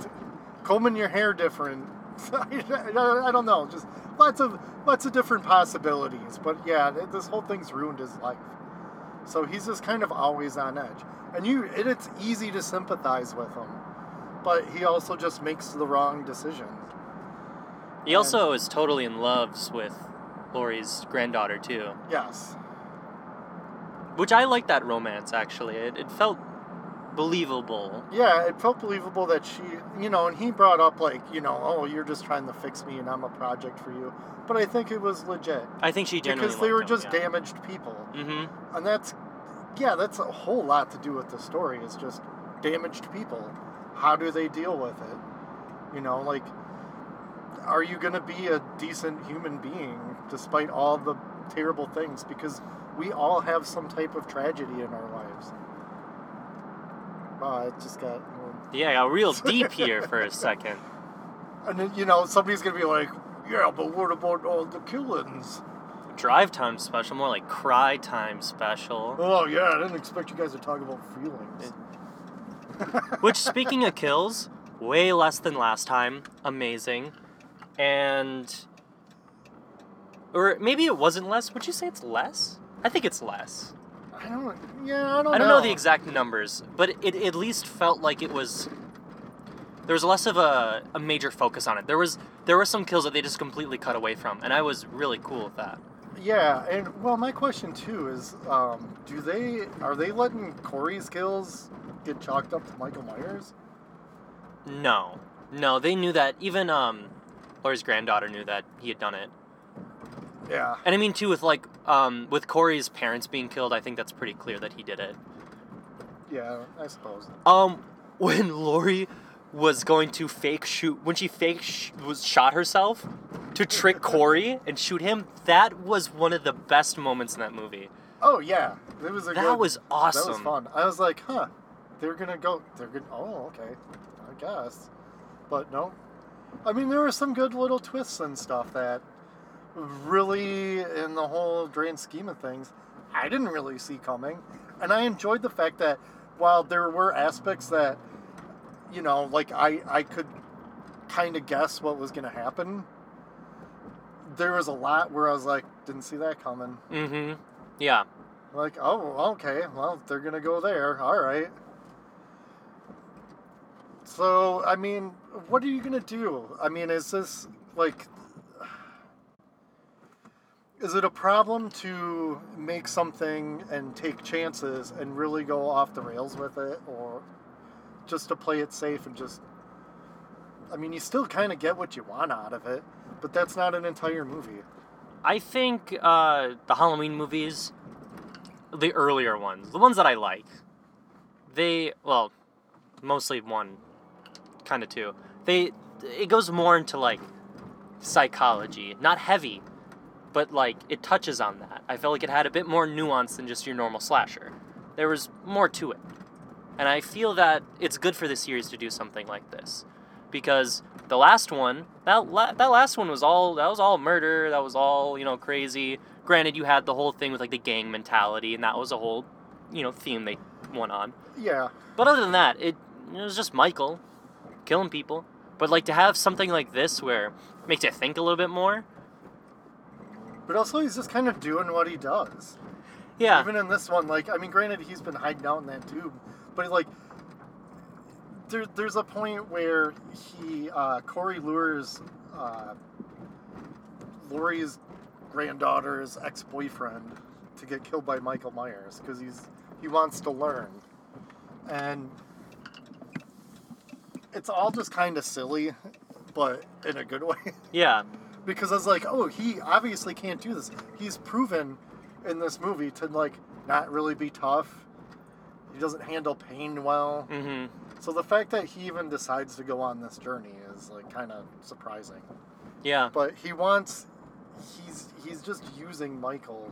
combing 0.62 0.96
your 0.96 1.08
hair 1.08 1.32
different. 1.32 1.86
I, 2.32 3.30
don't 3.32 3.44
know, 3.44 3.66
just 3.66 3.86
lots 4.18 4.40
of 4.40 4.58
lots 4.86 5.04
of 5.04 5.12
different 5.12 5.44
possibilities. 5.44 6.38
But 6.42 6.56
yeah, 6.66 6.90
this 7.12 7.26
whole 7.26 7.42
thing's 7.42 7.72
ruined 7.72 7.98
his 7.98 8.16
life. 8.18 8.38
So 9.26 9.44
he's 9.44 9.66
just 9.66 9.82
kind 9.82 10.02
of 10.02 10.12
always 10.12 10.56
on 10.56 10.78
edge, 10.78 11.02
and 11.34 11.46
you 11.46 11.64
and 11.64 11.88
it's 11.88 12.08
easy 12.20 12.50
to 12.52 12.62
sympathize 12.62 13.34
with 13.34 13.52
him, 13.54 13.66
but 14.44 14.64
he 14.76 14.84
also 14.84 15.16
just 15.16 15.42
makes 15.42 15.68
the 15.68 15.86
wrong 15.86 16.24
decision. 16.24 16.66
he 18.06 18.14
also 18.14 18.52
is 18.52 18.68
totally 18.68 19.04
in 19.04 19.18
love 19.18 19.72
with 19.72 19.96
Laurie's 20.52 21.06
granddaughter 21.10 21.58
too, 21.58 21.90
Yes. 22.10 22.54
Which 24.16 24.32
I 24.32 24.44
like 24.44 24.66
that 24.68 24.84
romance 24.84 25.32
actually. 25.32 25.76
It, 25.76 25.96
it 25.98 26.10
felt 26.10 26.38
believable. 27.16 28.04
Yeah, 28.12 28.46
it 28.48 28.60
felt 28.60 28.80
believable 28.80 29.26
that 29.26 29.46
she, 29.46 29.62
you 30.00 30.10
know, 30.10 30.26
and 30.26 30.36
he 30.36 30.50
brought 30.50 30.80
up 30.80 31.00
like, 31.00 31.20
you 31.32 31.40
know, 31.40 31.58
oh, 31.62 31.84
you're 31.84 32.04
just 32.04 32.24
trying 32.24 32.46
to 32.46 32.52
fix 32.52 32.84
me 32.84 32.98
and 32.98 33.08
I'm 33.08 33.24
a 33.24 33.28
project 33.28 33.78
for 33.78 33.92
you. 33.92 34.12
But 34.46 34.56
I 34.56 34.66
think 34.66 34.90
it 34.90 35.00
was 35.00 35.24
legit 35.24 35.62
I 35.80 35.90
think 35.90 36.08
she 36.08 36.20
genuinely 36.20 36.48
because 36.48 36.60
they 36.60 36.72
were 36.72 36.82
him, 36.82 36.88
just 36.88 37.04
yeah. 37.04 37.10
damaged 37.20 37.62
people, 37.66 37.96
Mm-hmm. 38.14 38.76
and 38.76 38.86
that's, 38.86 39.14
yeah, 39.78 39.94
that's 39.96 40.18
a 40.18 40.24
whole 40.24 40.62
lot 40.62 40.90
to 40.92 40.98
do 40.98 41.12
with 41.12 41.30
the 41.30 41.38
story. 41.38 41.78
Is 41.84 41.96
just 41.96 42.20
damaged 42.62 43.10
people. 43.12 43.42
How 43.94 44.16
do 44.16 44.30
they 44.30 44.48
deal 44.48 44.76
with 44.76 44.96
it? 45.00 45.94
You 45.94 46.00
know, 46.00 46.20
like, 46.20 46.44
are 47.64 47.82
you 47.82 47.96
gonna 47.96 48.20
be 48.20 48.48
a 48.48 48.60
decent 48.78 49.24
human 49.26 49.58
being 49.58 49.98
despite 50.28 50.68
all 50.70 50.98
the 50.98 51.14
terrible 51.54 51.86
things? 51.88 52.22
Because 52.24 52.60
we 52.96 53.12
all 53.12 53.40
have 53.40 53.66
some 53.66 53.88
type 53.88 54.14
of 54.14 54.26
tragedy 54.26 54.74
in 54.74 54.92
our 54.92 55.10
lives. 55.12 55.52
Wow, 57.40 57.66
it 57.66 57.74
just 57.82 58.00
got. 58.00 58.22
Yeah, 58.72 58.90
I 58.90 58.92
got 58.94 59.10
real 59.10 59.32
deep 59.46 59.72
here 59.72 60.02
for 60.02 60.20
a 60.20 60.30
second. 60.30 60.78
And 61.66 61.78
then, 61.78 61.92
you 61.96 62.04
know, 62.04 62.26
somebody's 62.26 62.62
gonna 62.62 62.78
be 62.78 62.84
like, 62.84 63.08
yeah, 63.50 63.70
but 63.74 63.94
what 63.96 64.12
about 64.12 64.44
all 64.44 64.64
the 64.64 64.80
killings? 64.80 65.62
Drive 66.16 66.52
time 66.52 66.78
special, 66.78 67.16
more 67.16 67.28
like 67.28 67.48
cry 67.48 67.96
time 67.96 68.40
special. 68.40 69.16
Oh, 69.18 69.46
yeah, 69.46 69.70
I 69.74 69.78
didn't 69.82 69.96
expect 69.96 70.30
you 70.30 70.36
guys 70.36 70.52
to 70.52 70.58
talk 70.58 70.80
about 70.80 71.00
feelings. 71.14 71.72
Which, 73.20 73.36
speaking 73.36 73.84
of 73.84 73.94
kills, 73.94 74.48
way 74.80 75.12
less 75.12 75.38
than 75.38 75.54
last 75.54 75.86
time. 75.86 76.22
Amazing. 76.44 77.12
And. 77.78 78.64
Or 80.32 80.56
maybe 80.60 80.84
it 80.84 80.98
wasn't 80.98 81.28
less. 81.28 81.54
Would 81.54 81.66
you 81.66 81.72
say 81.72 81.86
it's 81.86 82.02
less? 82.02 82.58
I 82.84 82.90
think 82.90 83.04
it's 83.04 83.22
less. 83.22 83.72
I 84.14 84.28
don't, 84.28 84.56
yeah, 84.84 85.18
I 85.18 85.22
don't 85.22 85.34
I 85.34 85.38
don't 85.38 85.48
know. 85.48 85.56
know 85.56 85.62
the 85.62 85.70
exact 85.70 86.06
numbers, 86.06 86.62
but 86.76 86.90
it 87.02 87.14
at 87.14 87.34
least 87.34 87.66
felt 87.66 88.00
like 88.00 88.22
it 88.22 88.32
was. 88.32 88.68
There 89.86 89.94
was 89.94 90.04
less 90.04 90.24
of 90.26 90.36
a, 90.36 90.82
a 90.94 90.98
major 90.98 91.30
focus 91.30 91.66
on 91.66 91.76
it. 91.78 91.86
There 91.86 91.98
was 91.98 92.18
there 92.44 92.56
were 92.56 92.64
some 92.64 92.84
kills 92.84 93.04
that 93.04 93.12
they 93.12 93.22
just 93.22 93.38
completely 93.38 93.78
cut 93.78 93.96
away 93.96 94.14
from, 94.14 94.40
and 94.42 94.52
I 94.52 94.62
was 94.62 94.86
really 94.86 95.18
cool 95.22 95.44
with 95.44 95.56
that. 95.56 95.78
Yeah, 96.22 96.64
and 96.70 97.02
well, 97.02 97.16
my 97.16 97.32
question 97.32 97.72
too 97.74 98.08
is, 98.08 98.36
um, 98.48 98.96
do 99.06 99.20
they 99.20 99.66
are 99.82 99.94
they 99.94 100.12
letting 100.12 100.52
Corey's 100.62 101.08
kills 101.08 101.70
get 102.04 102.20
chalked 102.20 102.54
up 102.54 102.66
to 102.66 102.78
Michael 102.78 103.02
Myers? 103.02 103.52
No, 104.66 105.18
no, 105.52 105.78
they 105.78 105.94
knew 105.94 106.12
that. 106.12 106.36
Even 106.40 106.70
um, 106.70 107.06
Laurie's 107.62 107.82
granddaughter 107.82 108.28
knew 108.28 108.44
that 108.44 108.64
he 108.80 108.88
had 108.88 108.98
done 108.98 109.14
it. 109.14 109.28
Yeah, 110.50 110.76
And 110.84 110.94
I 110.94 110.98
mean 110.98 111.12
too 111.12 111.28
with 111.28 111.42
like 111.42 111.66
um 111.86 112.26
with 112.30 112.46
Corey's 112.46 112.88
parents 112.88 113.26
being 113.26 113.48
killed, 113.48 113.72
I 113.72 113.80
think 113.80 113.96
that's 113.96 114.12
pretty 114.12 114.34
clear 114.34 114.58
that 114.60 114.74
he 114.74 114.82
did 114.82 115.00
it. 115.00 115.16
yeah, 116.30 116.64
I 116.80 116.86
suppose. 116.86 117.26
Um, 117.46 117.82
when 118.18 118.54
Laurie 118.64 119.08
was 119.52 119.84
going 119.84 120.10
to 120.10 120.26
fake 120.28 120.64
shoot 120.64 120.98
when 121.04 121.14
she 121.16 121.28
fake 121.28 121.62
sh- 121.62 121.92
was 122.04 122.24
shot 122.24 122.54
herself 122.54 123.06
to 123.54 123.64
trick 123.64 124.00
Corey 124.12 124.58
and 124.66 124.78
shoot 124.78 125.00
him, 125.00 125.26
that 125.44 125.78
was 125.80 126.12
one 126.12 126.32
of 126.32 126.44
the 126.44 126.52
best 126.52 126.98
moments 126.98 127.34
in 127.34 127.40
that 127.40 127.52
movie. 127.54 127.88
Oh 128.20 128.38
yeah, 128.40 128.74
it 129.04 129.12
was 129.12 129.24
a 129.28 129.32
That 129.34 129.42
good, 129.44 129.58
was 129.58 129.78
awesome. 129.90 130.22
That 130.24 130.28
was 130.32 130.40
fun. 130.40 130.68
I 130.74 130.84
was 130.84 130.98
like, 130.98 131.20
huh, 131.26 131.46
they're 132.00 132.14
gonna 132.14 132.36
go. 132.38 132.62
They're 132.76 132.86
gonna. 132.88 133.04
Oh, 133.12 133.52
okay, 133.54 133.74
I 134.28 134.40
guess. 134.40 134.88
But 135.50 135.70
no, 135.72 135.92
I 136.66 136.72
mean 136.72 136.88
there 136.88 137.00
were 137.00 137.12
some 137.12 137.32
good 137.34 137.54
little 137.54 137.78
twists 137.78 138.20
and 138.20 138.36
stuff 138.38 138.72
that 138.72 139.02
really, 139.74 140.80
in 140.80 141.14
the 141.14 141.26
whole 141.26 141.66
grand 141.66 141.98
scheme 141.98 142.28
of 142.28 142.38
things, 142.38 142.72
I 143.12 143.28
didn't 143.28 143.48
really 143.48 143.78
see 143.78 143.96
coming, 143.98 144.38
and 144.80 144.92
I 144.92 145.02
enjoyed 145.02 145.42
the 145.42 145.50
fact 145.50 145.78
that 145.78 145.98
while 146.38 146.62
there 146.62 146.90
were 146.90 147.14
aspects 147.14 147.68
that, 147.68 147.98
you 148.92 149.02
know, 149.02 149.24
like 149.24 149.52
I 149.52 149.80
I 149.88 150.02
could 150.02 150.26
kind 151.08 151.36
of 151.36 151.46
guess 151.46 151.80
what 151.80 151.98
was 151.98 152.10
gonna 152.10 152.30
happen. 152.30 152.84
There 154.36 154.52
was 154.52 154.66
a 154.66 154.72
lot 154.72 155.12
where 155.12 155.28
I 155.28 155.32
was 155.32 155.44
like, 155.44 155.64
didn't 155.86 156.02
see 156.02 156.16
that 156.16 156.42
coming. 156.42 156.76
Mm-hmm. 156.90 157.40
Yeah. 157.78 158.04
Like, 158.52 158.76
oh, 158.80 159.32
okay, 159.32 159.62
well, 159.74 160.00
they're 160.06 160.20
gonna 160.20 160.40
go 160.40 160.60
there. 160.60 161.00
All 161.00 161.18
right. 161.18 161.50
So, 164.04 164.64
I 164.64 164.76
mean, 164.76 165.12
what 165.48 165.62
are 165.62 165.68
you 165.68 165.80
gonna 165.82 166.00
do? 166.00 166.56
I 166.60 166.68
mean, 166.68 166.90
is 166.90 167.10
this 167.10 167.48
like, 167.76 168.06
is 170.84 170.94
it 170.94 171.02
a 171.02 171.10
problem 171.10 171.70
to 171.70 172.38
make 172.58 172.86
something 172.86 173.64
and 173.70 173.96
take 173.96 174.22
chances 174.22 174.92
and 175.00 175.16
really 175.16 175.42
go 175.42 175.66
off 175.66 175.94
the 175.94 176.02
rails 176.02 176.36
with 176.36 176.58
it, 176.58 176.78
or 176.86 177.22
just 178.06 178.28
to 178.28 178.36
play 178.36 178.60
it 178.60 178.70
safe 178.70 179.06
and 179.06 179.16
just? 179.16 179.40
I 180.70 180.76
mean, 180.76 180.92
you 180.92 181.00
still 181.00 181.26
kind 181.26 181.52
of 181.52 181.58
get 181.58 181.78
what 181.78 181.96
you 181.96 182.02
want 182.02 182.30
out 182.30 182.52
of 182.52 182.66
it, 182.66 182.82
but 183.22 183.32
that's 183.32 183.56
not 183.56 183.74
an 183.74 183.86
entire 183.86 184.26
movie. 184.26 184.62
I 185.24 185.38
think 185.38 185.96
uh, 186.02 186.50
the 186.66 186.74
Halloween 186.74 187.14
movies, 187.14 187.72
the 188.76 188.92
earlier 188.92 189.38
ones, 189.38 189.70
the 189.70 189.78
ones 189.78 189.96
that 189.96 190.04
I 190.04 190.14
like, 190.14 190.44
they 191.54 191.94
well, 192.04 192.30
mostly 193.00 193.40
one, 193.40 193.78
kind 194.66 194.82
of 194.82 194.90
two. 194.90 195.14
They 195.46 195.70
it 196.02 196.28
goes 196.28 196.50
more 196.50 196.76
into 196.76 196.98
like 196.98 197.20
psychology, 198.00 198.96
not 199.00 199.18
heavy, 199.18 199.62
but 200.34 200.52
like 200.52 200.76
it 200.90 201.02
touches 201.02 201.40
on 201.40 201.60
that. 201.60 201.82
I 201.88 201.96
felt 201.96 202.12
like 202.12 202.22
it 202.22 202.28
had 202.28 202.44
a 202.44 202.50
bit 202.50 202.66
more 202.66 202.86
nuance 202.86 203.36
than 203.36 203.48
just 203.48 203.66
your 203.66 203.74
normal 203.74 204.00
slasher. 204.00 204.52
There 204.96 205.08
was 205.08 205.30
more 205.46 205.68
to 205.70 205.92
it, 205.92 205.98
and 206.78 206.86
I 206.86 207.00
feel 207.00 207.32
that 207.34 207.62
it's 207.80 207.96
good 207.96 208.14
for 208.14 208.28
the 208.28 208.36
series 208.36 208.68
to 208.68 208.76
do 208.76 208.90
something 208.90 209.26
like 209.26 209.50
this, 209.50 209.86
because 210.30 210.82
the 211.08 211.16
last 211.16 211.50
one, 211.50 211.86
that 212.04 212.30
la- 212.30 212.52
that 212.52 212.70
last 212.70 212.98
one 212.98 213.08
was 213.08 213.22
all 213.22 213.54
that 213.54 213.66
was 213.68 213.80
all 213.80 213.96
murder. 213.96 214.50
That 214.50 214.62
was 214.62 214.74
all 214.74 215.18
you 215.18 215.24
know 215.24 215.38
crazy. 215.38 215.98
Granted, 216.26 216.56
you 216.56 216.64
had 216.64 216.84
the 216.86 216.94
whole 216.94 217.12
thing 217.12 217.32
with 217.32 217.40
like 217.40 217.50
the 217.50 217.58
gang 217.58 217.90
mentality, 217.90 218.54
and 218.54 218.62
that 218.64 218.76
was 218.76 218.92
a 218.92 218.98
whole 218.98 219.24
you 219.72 219.82
know 219.82 219.92
theme 219.92 220.24
they 220.26 220.36
went 220.74 220.92
on. 220.92 221.12
Yeah, 221.38 221.68
But 221.96 222.06
other 222.08 222.20
than 222.20 222.32
that, 222.32 222.60
it, 222.60 222.76
it 223.12 223.20
was 223.20 223.34
just 223.36 223.52
Michael 223.54 223.98
killing 224.64 224.88
people. 224.88 225.24
But 225.58 225.70
like 225.70 225.84
to 225.86 225.92
have 225.92 226.16
something 226.16 226.50
like 226.50 226.72
this 226.72 227.02
where 227.02 227.26
it 227.26 227.32
makes 227.68 227.84
you 227.84 227.90
think 227.90 228.16
a 228.16 228.22
little 228.22 228.36
bit 228.36 228.50
more. 228.50 228.84
But 230.46 230.56
also 230.56 230.80
he's 230.80 230.96
just 230.96 231.10
kind 231.10 231.28
of 231.28 231.40
doing 231.40 231.72
what 231.72 231.88
he 231.88 231.96
does. 231.96 232.58
Yeah. 233.18 233.40
Even 233.40 233.56
in 233.56 233.68
this 233.68 233.88
one, 233.88 234.06
like 234.08 234.28
I 234.28 234.36
mean, 234.36 234.50
granted 234.50 234.80
he's 234.80 235.00
been 235.00 235.14
hiding 235.14 235.46
out 235.46 235.60
in 235.60 235.66
that 235.66 235.86
tube, 235.88 236.12
but 236.54 236.70
like 236.70 236.86
there, 238.48 238.66
there's 238.74 238.96
a 238.96 239.04
point 239.04 239.50
where 239.50 239.94
he 240.12 240.70
uh, 240.70 241.00
Corey 241.00 241.38
lures 241.38 242.00
uh, 242.36 242.74
Laurie's 244.30 244.78
granddaughter's 245.32 246.18
ex-boyfriend 246.24 247.04
to 247.56 247.66
get 247.66 247.84
killed 247.84 248.06
by 248.06 248.18
Michael 248.18 248.50
Myers 248.50 249.00
because 249.00 249.20
he's 249.20 249.42
he 249.80 249.88
wants 249.88 250.20
to 250.20 250.30
learn, 250.30 250.70
and 251.70 252.10
it's 254.32 254.48
all 254.48 254.70
just 254.70 254.90
kind 254.90 255.16
of 255.16 255.24
silly, 255.24 255.72
but 256.34 256.64
in 256.84 256.96
a 256.96 257.04
good 257.04 257.22
way. 257.22 257.36
yeah. 257.72 258.02
Because 258.44 258.72
I 258.72 258.74
was 258.74 258.86
like, 258.86 259.04
oh, 259.06 259.26
he 259.26 259.60
obviously 259.60 260.14
can't 260.14 260.40
do 260.40 260.54
this. 260.54 260.70
He's 260.98 261.16
proven 261.18 261.78
in 262.28 262.38
this 262.38 262.60
movie 262.60 262.90
to 262.92 263.06
like 263.06 263.34
not 263.68 263.90
really 263.90 264.14
be 264.14 264.30
tough. 264.30 264.84
he 265.72 265.80
doesn't 265.80 266.02
handle 266.02 266.34
pain 266.34 266.84
well. 266.84 267.26
Mm-hmm. 267.30 267.66
So 268.00 268.12
the 268.12 268.24
fact 268.24 268.50
that 268.50 268.64
he 268.66 268.86
even 268.86 269.08
decides 269.08 269.56
to 269.56 269.62
go 269.64 269.80
on 269.80 270.00
this 270.00 270.18
journey 270.18 270.54
is 270.74 270.90
like 270.90 271.12
kind 271.12 271.32
of 271.32 271.44
surprising. 271.62 272.22
Yeah. 272.82 273.08
But 273.12 273.34
he 273.42 273.52
wants 273.52 274.06
he's 274.84 275.08
he's 275.26 275.42
just 275.42 275.64
using 275.78 276.20
Michael 276.20 276.70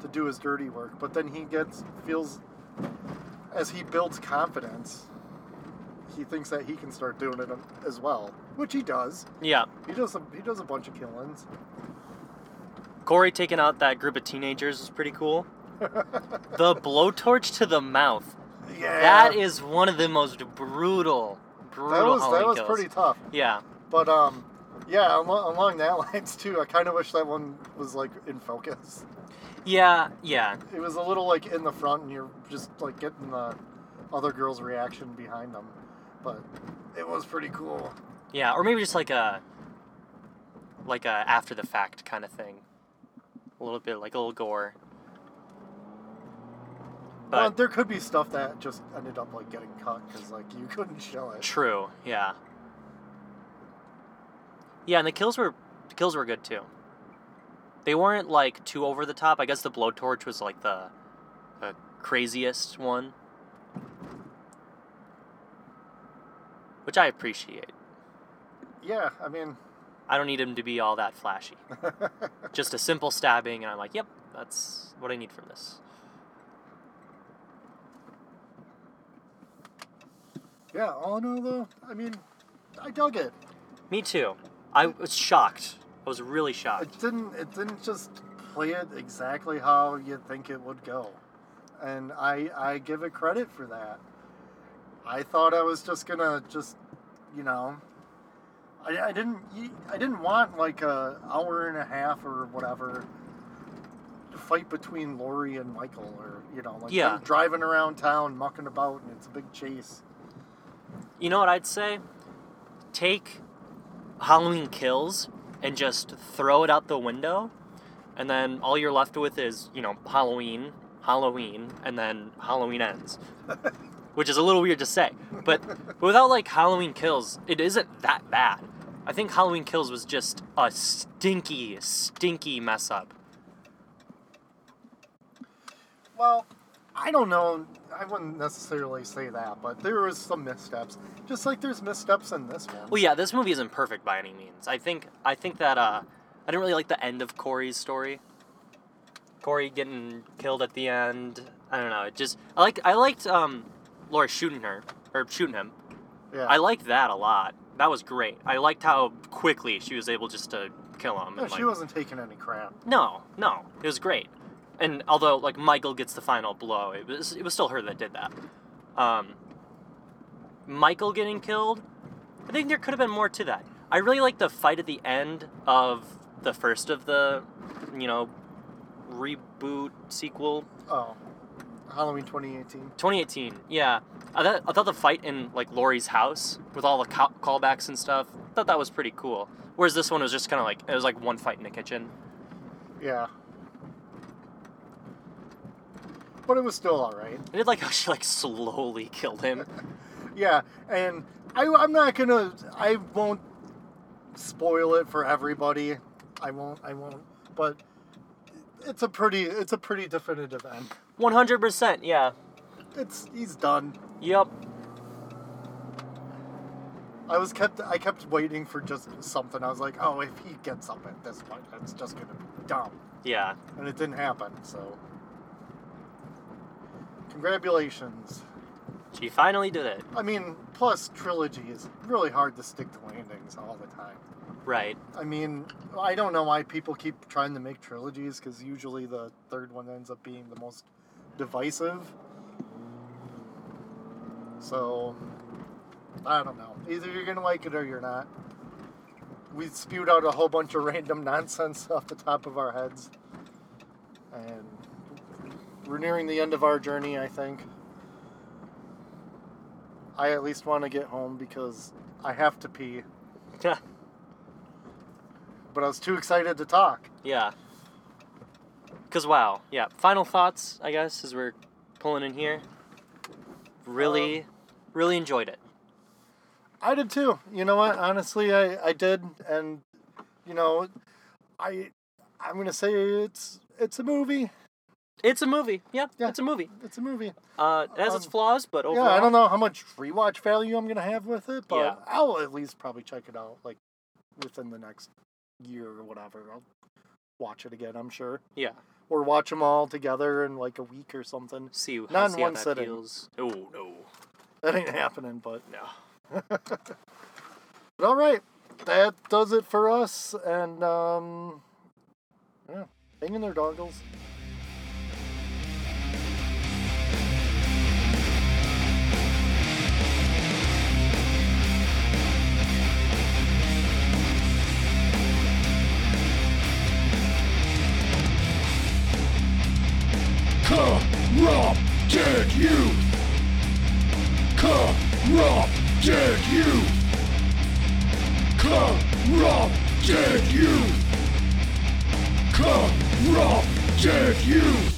to 0.00 0.08
do 0.08 0.24
his 0.24 0.38
dirty 0.38 0.68
work, 0.68 0.98
but 0.98 1.12
then 1.14 1.28
he 1.28 1.42
gets 1.44 1.84
feels 2.06 2.40
as 3.54 3.70
he 3.70 3.82
builds 3.82 4.18
confidence, 4.18 5.06
he 6.16 6.24
thinks 6.24 6.50
that 6.50 6.66
he 6.66 6.74
can 6.74 6.90
start 6.90 7.18
doing 7.18 7.40
it 7.40 7.48
as 7.86 8.00
well, 8.00 8.32
which 8.56 8.72
he 8.72 8.82
does. 8.82 9.26
Yeah. 9.40 9.64
He 9.86 9.92
does 9.92 10.14
a, 10.14 10.22
he 10.34 10.42
does 10.42 10.60
a 10.60 10.64
bunch 10.64 10.88
of 10.88 10.94
killings. 10.98 11.46
Corey 13.04 13.32
taking 13.32 13.58
out 13.58 13.78
that 13.80 13.98
group 13.98 14.16
of 14.16 14.24
teenagers 14.24 14.80
was 14.80 14.90
pretty 14.90 15.10
cool. 15.10 15.46
the 15.80 16.74
blowtorch 16.76 17.56
to 17.58 17.66
the 17.66 17.80
mouth. 17.80 18.36
Yeah. 18.78 19.00
That 19.00 19.34
is 19.34 19.62
one 19.62 19.88
of 19.88 19.96
the 19.96 20.08
most 20.08 20.38
brutal, 20.54 21.38
brutal 21.70 21.90
that 21.90 22.04
was 22.06 22.32
that 22.32 22.46
was 22.46 22.58
kills. 22.58 22.68
pretty 22.68 22.88
tough. 22.88 23.16
Yeah. 23.32 23.60
But 23.90 24.08
um 24.08 24.44
yeah, 24.88 25.18
along, 25.18 25.54
along 25.54 25.76
that 25.78 25.98
lines 26.12 26.36
too. 26.36 26.60
I 26.60 26.64
kind 26.64 26.88
of 26.88 26.94
wish 26.94 27.12
that 27.12 27.26
one 27.26 27.56
was 27.76 27.94
like 27.94 28.10
in 28.26 28.40
focus. 28.40 29.04
Yeah. 29.64 30.08
Yeah. 30.22 30.56
It 30.74 30.80
was 30.80 30.96
a 30.96 31.02
little 31.02 31.26
like 31.26 31.46
in 31.46 31.64
the 31.64 31.72
front, 31.72 32.02
and 32.02 32.12
you're 32.12 32.30
just 32.50 32.70
like 32.80 33.00
getting 33.00 33.30
the 33.30 33.56
other 34.12 34.32
girl's 34.32 34.60
reaction 34.60 35.12
behind 35.14 35.54
them. 35.54 35.66
But 36.22 36.42
it 36.98 37.08
was 37.08 37.24
pretty 37.24 37.48
cool. 37.48 37.92
Yeah. 38.32 38.52
Or 38.52 38.62
maybe 38.64 38.80
just 38.80 38.94
like 38.94 39.10
a, 39.10 39.40
like 40.86 41.04
a 41.04 41.24
after 41.26 41.54
the 41.54 41.66
fact 41.66 42.04
kind 42.04 42.24
of 42.24 42.30
thing. 42.30 42.56
A 43.60 43.64
little 43.64 43.80
bit 43.80 43.96
like 43.96 44.14
a 44.14 44.18
little 44.18 44.32
gore. 44.32 44.74
But 47.30 47.40
well, 47.40 47.50
there 47.50 47.68
could 47.68 47.86
be 47.86 48.00
stuff 48.00 48.30
that 48.32 48.58
just 48.58 48.82
ended 48.96 49.16
up 49.16 49.32
like 49.32 49.50
getting 49.50 49.70
cut 49.82 50.06
because 50.08 50.30
like 50.30 50.46
you 50.58 50.66
couldn't 50.70 51.00
show 51.00 51.30
it. 51.30 51.42
True. 51.42 51.90
Yeah. 52.04 52.32
Yeah, 54.86 54.98
and 54.98 55.06
the 55.06 55.12
kills 55.12 55.38
were 55.38 55.54
the 55.88 55.94
kills 55.94 56.16
were 56.16 56.24
good 56.24 56.42
too. 56.42 56.60
They 57.84 57.94
weren't 57.94 58.28
like 58.28 58.64
too 58.64 58.84
over 58.84 59.06
the 59.06 59.14
top. 59.14 59.38
I 59.38 59.46
guess 59.46 59.62
the 59.62 59.70
blowtorch 59.70 60.24
was 60.26 60.40
like 60.40 60.62
the 60.62 60.88
the 61.60 61.76
craziest 62.02 62.78
one, 62.78 63.12
which 66.84 66.98
I 66.98 67.06
appreciate. 67.06 67.72
Yeah, 68.82 69.10
I 69.22 69.28
mean, 69.28 69.56
I 70.08 70.16
don't 70.16 70.26
need 70.26 70.40
him 70.40 70.54
to 70.56 70.62
be 70.62 70.80
all 70.80 70.96
that 70.96 71.16
flashy. 71.16 71.56
Just 72.52 72.74
a 72.74 72.78
simple 72.78 73.10
stabbing, 73.10 73.62
and 73.62 73.70
I'm 73.70 73.78
like, 73.78 73.94
yep, 73.94 74.06
that's 74.34 74.94
what 74.98 75.10
I 75.12 75.16
need 75.16 75.32
from 75.32 75.44
this. 75.48 75.78
yeah. 80.74 80.90
All 80.90 81.18
in 81.18 81.24
all, 81.24 81.40
though, 81.42 81.68
I 81.88 81.94
mean, 81.94 82.14
I 82.80 82.90
dug 82.90 83.16
it. 83.16 83.32
Me 83.90 84.02
too. 84.02 84.34
I 84.72 84.86
was 84.86 85.14
shocked. 85.14 85.76
I 86.06 86.08
was 86.08 86.22
really 86.22 86.52
shocked. 86.52 86.94
It 86.94 87.00
didn't. 87.00 87.34
It 87.34 87.52
didn't 87.52 87.82
just 87.82 88.10
play 88.54 88.70
it 88.70 88.88
exactly 88.96 89.58
how 89.58 89.96
you'd 89.96 90.26
think 90.28 90.50
it 90.50 90.60
would 90.60 90.82
go, 90.84 91.10
and 91.82 92.12
I 92.12 92.50
I 92.56 92.78
give 92.78 93.02
it 93.02 93.12
credit 93.12 93.50
for 93.50 93.66
that. 93.66 93.98
I 95.06 95.22
thought 95.22 95.54
I 95.54 95.62
was 95.62 95.82
just 95.82 96.06
gonna 96.06 96.42
just, 96.48 96.76
you 97.36 97.42
know, 97.42 97.76
I, 98.84 98.98
I 99.08 99.12
didn't 99.12 99.38
I 99.90 99.98
didn't 99.98 100.20
want 100.20 100.56
like 100.56 100.82
a 100.82 101.20
hour 101.30 101.68
and 101.68 101.76
a 101.76 101.84
half 101.84 102.24
or 102.24 102.46
whatever 102.52 103.04
to 104.32 104.38
fight 104.38 104.68
between 104.70 105.18
Laurie 105.18 105.56
and 105.56 105.74
Michael 105.74 106.14
or 106.18 106.42
you 106.54 106.62
know 106.62 106.78
like 106.80 106.92
Yeah. 106.92 107.18
driving 107.24 107.62
around 107.62 107.96
town 107.96 108.36
mucking 108.36 108.66
about 108.66 109.02
and 109.02 109.12
it's 109.12 109.26
a 109.26 109.30
big 109.30 109.52
chase. 109.52 110.02
You 111.18 111.28
know 111.30 111.38
what 111.38 111.48
I'd 111.48 111.66
say? 111.66 111.98
Take 112.92 113.38
Halloween 114.22 114.66
Kills 114.68 115.28
and 115.62 115.76
just 115.76 116.14
throw 116.16 116.64
it 116.64 116.70
out 116.70 116.88
the 116.88 116.98
window, 116.98 117.50
and 118.16 118.28
then 118.30 118.60
all 118.62 118.78
you're 118.78 118.90
left 118.92 119.16
with 119.16 119.38
is, 119.38 119.68
you 119.74 119.82
know, 119.82 119.96
Halloween, 120.08 120.72
Halloween, 121.02 121.70
and 121.84 121.98
then 121.98 122.30
Halloween 122.40 122.80
Ends. 122.80 123.18
Which 124.20 124.28
is 124.28 124.36
a 124.36 124.42
little 124.42 124.60
weird 124.60 124.80
to 124.80 124.84
say. 124.84 125.12
But 125.46 125.62
without 125.98 126.28
like 126.28 126.46
Halloween 126.46 126.92
Kills, 126.92 127.38
it 127.46 127.58
isn't 127.58 128.02
that 128.02 128.30
bad. 128.30 128.60
I 129.06 129.14
think 129.14 129.30
Halloween 129.30 129.64
Kills 129.64 129.90
was 129.90 130.04
just 130.04 130.44
a 130.58 130.70
stinky, 130.70 131.78
stinky 131.80 132.60
mess 132.60 132.90
up. 132.90 133.14
Well, 136.18 136.44
I 136.94 137.10
don't 137.10 137.30
know. 137.30 137.64
I 137.98 138.04
wouldn't 138.04 138.38
necessarily 138.38 139.04
say 139.04 139.30
that, 139.30 139.62
but 139.62 139.80
there 139.80 140.02
was 140.02 140.18
some 140.18 140.44
missteps, 140.44 140.98
just 141.26 141.46
like 141.46 141.62
there's 141.62 141.80
missteps 141.80 142.32
in 142.32 142.46
this 142.46 142.66
one. 142.66 142.90
Well, 142.90 143.00
yeah, 143.00 143.14
this 143.14 143.32
movie 143.32 143.52
isn't 143.52 143.72
perfect 143.72 144.04
by 144.04 144.18
any 144.18 144.34
means. 144.34 144.68
I 144.68 144.76
think 144.76 145.06
I 145.24 145.34
think 145.34 145.56
that 145.56 145.78
uh, 145.78 146.02
I 146.46 146.50
didn't 146.50 146.60
really 146.60 146.74
like 146.74 146.88
the 146.88 147.02
end 147.02 147.22
of 147.22 147.38
Corey's 147.38 147.78
story. 147.78 148.20
Corey 149.40 149.70
getting 149.70 150.24
killed 150.36 150.60
at 150.60 150.74
the 150.74 150.88
end. 150.88 151.40
I 151.70 151.78
don't 151.78 151.88
know. 151.88 152.02
It 152.02 152.16
just 152.16 152.36
I 152.54 152.60
like 152.60 152.80
I 152.84 152.92
liked 152.92 153.26
um, 153.26 153.64
Laurie 154.10 154.28
shooting 154.28 154.62
her 154.62 154.82
or 155.14 155.26
shooting 155.28 155.54
him. 155.54 155.70
yeah. 156.34 156.46
I 156.46 156.56
liked 156.58 156.86
that 156.86 157.10
a 157.10 157.14
lot. 157.14 157.54
That 157.78 157.90
was 157.90 158.02
great. 158.02 158.36
I 158.44 158.58
liked 158.58 158.82
how 158.82 159.10
quickly 159.30 159.80
she 159.80 159.94
was 159.94 160.08
able 160.08 160.28
just 160.28 160.50
to 160.50 160.70
kill 160.98 161.18
him. 161.20 161.36
No, 161.36 161.42
and, 161.44 161.50
she 161.52 161.58
like- 161.58 161.66
wasn't 161.66 161.90
taking 161.94 162.18
any 162.18 162.36
crap. 162.36 162.74
no, 162.86 163.22
no, 163.38 163.64
it 163.82 163.86
was 163.86 163.98
great. 163.98 164.28
And 164.78 165.02
although 165.08 165.36
like 165.36 165.56
Michael 165.58 165.94
gets 165.94 166.12
the 166.14 166.20
final 166.22 166.54
blow, 166.54 166.92
it 166.92 167.06
was 167.06 167.32
it 167.32 167.42
was 167.42 167.52
still 167.54 167.68
her 167.68 167.80
that 167.82 167.98
did 167.98 168.12
that. 168.14 168.32
Um, 168.96 169.34
Michael 170.66 171.12
getting 171.12 171.40
killed, 171.40 171.82
I 172.48 172.52
think 172.52 172.68
there 172.68 172.78
could 172.78 172.92
have 172.92 172.98
been 172.98 173.10
more 173.10 173.28
to 173.28 173.44
that. 173.44 173.64
I 173.90 173.98
really 173.98 174.20
like 174.20 174.38
the 174.38 174.48
fight 174.48 174.78
at 174.78 174.86
the 174.86 175.00
end 175.04 175.46
of 175.66 176.04
the 176.42 176.54
first 176.54 176.90
of 176.90 177.06
the, 177.06 177.42
you 177.98 178.06
know, 178.06 178.28
reboot 179.10 179.90
sequel, 180.08 180.64
Oh, 180.88 181.16
Halloween 181.90 182.24
2018. 182.24 182.80
2018. 182.96 183.54
Yeah, 183.68 184.00
I 184.34 184.42
thought 184.42 184.62
I 184.66 184.72
thought 184.72 184.84
the 184.86 184.94
fight 184.94 185.24
in 185.24 185.50
like 185.54 185.70
Laurie's 185.72 186.08
house 186.08 186.58
with 186.74 186.84
all 186.84 187.02
the 187.02 187.08
call- 187.08 187.32
callbacks 187.40 187.88
and 187.88 187.98
stuff. 187.98 188.26
I 188.50 188.54
thought 188.54 188.66
that 188.68 188.78
was 188.78 188.90
pretty 188.90 189.12
cool. 189.14 189.48
Whereas 189.76 189.94
this 189.94 190.10
one 190.10 190.20
was 190.22 190.32
just 190.32 190.48
kind 190.48 190.60
of 190.60 190.64
like 190.66 190.80
it 190.88 190.94
was 190.94 191.04
like 191.04 191.20
one 191.20 191.36
fight 191.38 191.58
in 191.58 191.64
the 191.64 191.70
kitchen. 191.70 192.10
Yeah. 193.02 193.26
But 196.46 196.56
it 196.58 196.64
was 196.64 196.74
still 196.74 197.00
all 197.00 197.12
right. 197.12 197.38
I 197.52 197.56
did 197.56 197.66
like 197.66 197.78
how 197.80 197.90
she 197.90 198.10
like 198.10 198.24
slowly 198.24 199.06
killed 199.12 199.42
him. 199.42 199.66
Yeah, 200.36 200.60
and 200.88 201.24
I, 201.56 201.66
I'm 201.66 201.92
not 201.92 202.14
gonna. 202.14 202.54
I 202.76 202.96
won't 203.14 203.40
spoil 204.36 204.94
it 204.94 205.08
for 205.08 205.26
everybody. 205.26 205.96
I 206.40 206.52
won't. 206.52 206.78
I 206.84 206.94
won't. 206.94 207.20
But 207.56 207.82
it's 208.86 209.02
a 209.02 209.08
pretty. 209.08 209.42
It's 209.42 209.72
a 209.72 209.76
pretty 209.76 210.06
definitive 210.06 210.64
end. 210.64 210.86
One 211.20 211.34
hundred 211.34 211.60
percent. 211.60 212.02
Yeah. 212.02 212.30
It's 212.96 213.28
he's 213.34 213.54
done. 213.54 213.94
Yep. 214.22 214.48
I 217.28 217.36
was 217.36 217.52
kept. 217.52 217.78
I 217.82 217.98
kept 217.98 218.26
waiting 218.30 218.64
for 218.64 218.80
just 218.80 219.22
something. 219.22 219.62
I 219.62 219.68
was 219.68 219.80
like, 219.80 219.96
oh, 220.00 220.22
if 220.22 220.30
he 220.48 220.56
gets 220.62 220.88
up 220.88 221.04
at 221.06 221.22
this 221.22 221.42
point, 221.42 221.62
it's 221.82 221.92
just 221.92 222.14
gonna 222.14 222.26
be 222.32 222.66
dumb. 222.66 222.90
Yeah. 223.22 223.54
and 223.78 223.86
it 223.86 223.98
didn't 223.98 224.16
happen. 224.16 224.50
So, 224.62 224.98
congratulations. 227.28 228.42
She 229.20 229.28
finally 229.28 229.70
did 229.70 229.84
it. 229.84 230.00
I 230.16 230.22
mean, 230.22 230.56
plus 230.72 231.10
trilogy 231.14 231.64
is 231.70 231.90
really 232.06 232.30
hard 232.30 232.56
to 232.56 232.62
stick 232.62 232.90
to 232.92 232.98
landings 233.06 233.58
all 233.58 233.76
the 233.78 233.94
time. 233.94 234.16
Right. 234.64 234.96
I 235.18 235.24
mean, 235.24 235.66
I 235.98 236.14
don't 236.14 236.32
know 236.32 236.44
why 236.44 236.62
people 236.62 236.94
keep 236.94 237.28
trying 237.28 237.52
to 237.52 237.60
make 237.60 237.82
trilogies 237.82 238.40
because 238.40 238.62
usually 238.62 239.04
the 239.04 239.30
third 239.50 239.70
one 239.70 239.90
ends 239.90 240.10
up 240.10 240.22
being 240.22 240.46
the 240.48 240.58
most 240.58 240.84
divisive. 241.40 242.12
So, 244.58 245.16
I 246.26 246.42
don't 246.44 246.58
know. 246.58 246.76
Either 246.88 247.10
you're 247.10 247.24
gonna 247.24 247.40
like 247.40 247.64
it 247.64 247.74
or 247.74 247.82
you're 247.82 248.02
not. 248.02 248.28
We 249.54 249.68
spewed 249.68 250.10
out 250.10 250.22
a 250.26 250.30
whole 250.30 250.50
bunch 250.50 250.74
of 250.74 250.84
random 250.84 251.24
nonsense 251.32 251.90
off 251.90 252.06
the 252.08 252.14
top 252.14 252.44
of 252.44 252.58
our 252.58 252.72
heads. 252.72 253.10
And 254.34 254.64
we're 255.86 255.96
nearing 255.96 256.26
the 256.26 256.38
end 256.40 256.52
of 256.52 256.62
our 256.62 256.78
journey, 256.78 257.18
I 257.18 257.26
think. 257.26 257.62
I 260.18 260.32
at 260.32 260.44
least 260.44 260.66
want 260.66 260.84
to 260.84 260.90
get 260.90 261.04
home 261.04 261.38
because 261.38 261.94
I 262.22 262.34
have 262.34 262.60
to 262.60 262.68
pee, 262.68 263.00
Yeah. 263.64 263.78
but 265.74 265.84
I 265.84 265.86
was 265.86 265.98
too 265.98 266.16
excited 266.16 266.58
to 266.58 266.66
talk. 266.66 267.08
Yeah. 267.24 267.52
Cause 269.10 269.26
wow. 269.26 269.60
Yeah. 269.70 269.86
Final 269.96 270.24
thoughts, 270.24 270.78
I 270.82 270.92
guess, 270.92 271.24
as 271.24 271.34
we're 271.34 271.52
pulling 271.98 272.22
in 272.22 272.34
here. 272.34 272.60
Really, 273.86 274.46
really 274.92 275.16
enjoyed 275.16 275.48
it. 275.48 275.58
I 276.80 276.94
did 276.94 277.10
too. 277.10 277.38
You 277.52 277.64
know 277.64 277.76
what? 277.76 277.98
Honestly, 277.98 278.52
I, 278.54 278.82
I 278.86 278.92
did, 278.92 279.22
and 279.48 279.80
you 280.46 280.54
know, 280.54 280.86
I 281.58 281.90
I'm 282.40 282.56
gonna 282.56 282.72
say 282.72 282.92
it's 282.92 283.60
it's 283.78 283.98
a 283.98 284.02
movie. 284.04 284.50
It's 285.22 285.42
a 285.42 285.46
movie. 285.46 285.82
Yeah, 285.92 286.06
Yeah. 286.16 286.28
it's 286.28 286.38
a 286.38 286.42
movie. 286.42 286.70
It's 286.82 286.96
a 286.96 287.02
movie. 287.02 287.32
Uh, 287.58 287.86
it 287.94 288.00
has 288.00 288.14
its 288.14 288.24
Um, 288.26 288.30
flaws, 288.30 288.64
but 288.64 288.86
overall, 288.86 289.04
Yeah, 289.06 289.12
I 289.12 289.20
don't 289.20 289.32
know 289.32 289.48
how 289.48 289.58
much 289.58 289.84
rewatch 289.96 290.38
value 290.38 290.76
I'm 290.78 290.88
gonna 290.88 291.02
have 291.02 291.26
with 291.26 291.48
it, 291.50 291.66
but 291.68 291.76
Yeah. 291.76 291.94
I'll 292.06 292.38
at 292.40 292.54
least 292.54 292.78
probably 292.78 293.02
check 293.02 293.24
it 293.28 293.36
out 293.36 293.58
like 293.64 293.76
within 294.42 294.70
the 294.70 294.78
next 294.78 295.10
year 295.58 295.86
or 295.88 296.04
whatever. 296.04 296.44
I'll 296.50 296.62
watch 297.38 297.66
it 297.66 297.72
again. 297.74 297.96
I'm 297.96 298.08
sure, 298.08 298.40
Yeah, 298.54 298.70
or 299.10 299.22
watch 299.22 299.50
them 299.50 299.62
all 299.62 299.86
together 299.86 300.42
in 300.44 300.56
like 300.56 300.78
a 300.78 300.82
week 300.82 301.14
or 301.14 301.22
something. 301.24 301.68
see, 301.72 301.98
how, 301.98 302.06
Not 302.10 302.34
in 302.34 302.40
one 302.40 302.54
that 302.54 302.62
sitting. 302.62 302.84
feels. 302.84 303.28
Oh 303.38 303.68
no, 303.72 303.92
That 304.62 304.74
ain't 304.76 304.88
happening, 304.88 305.42
but 305.44 305.60
no. 305.70 306.40
But 307.98 308.06
all 308.06 308.16
right, 308.16 308.40
that 308.86 309.14
does 309.28 309.52
it 309.52 309.66
for 309.66 309.90
us. 309.90 310.34
And 310.46 310.82
um, 310.82 311.60
yeah, 312.66 312.84
hang 313.20 313.34
in 313.34 313.42
there, 313.42 313.52
dongles. 313.52 313.92
Corrupted 340.10 340.52
youth! 340.52 341.04
Corrupted 342.52 344.44
youth! 344.44 344.89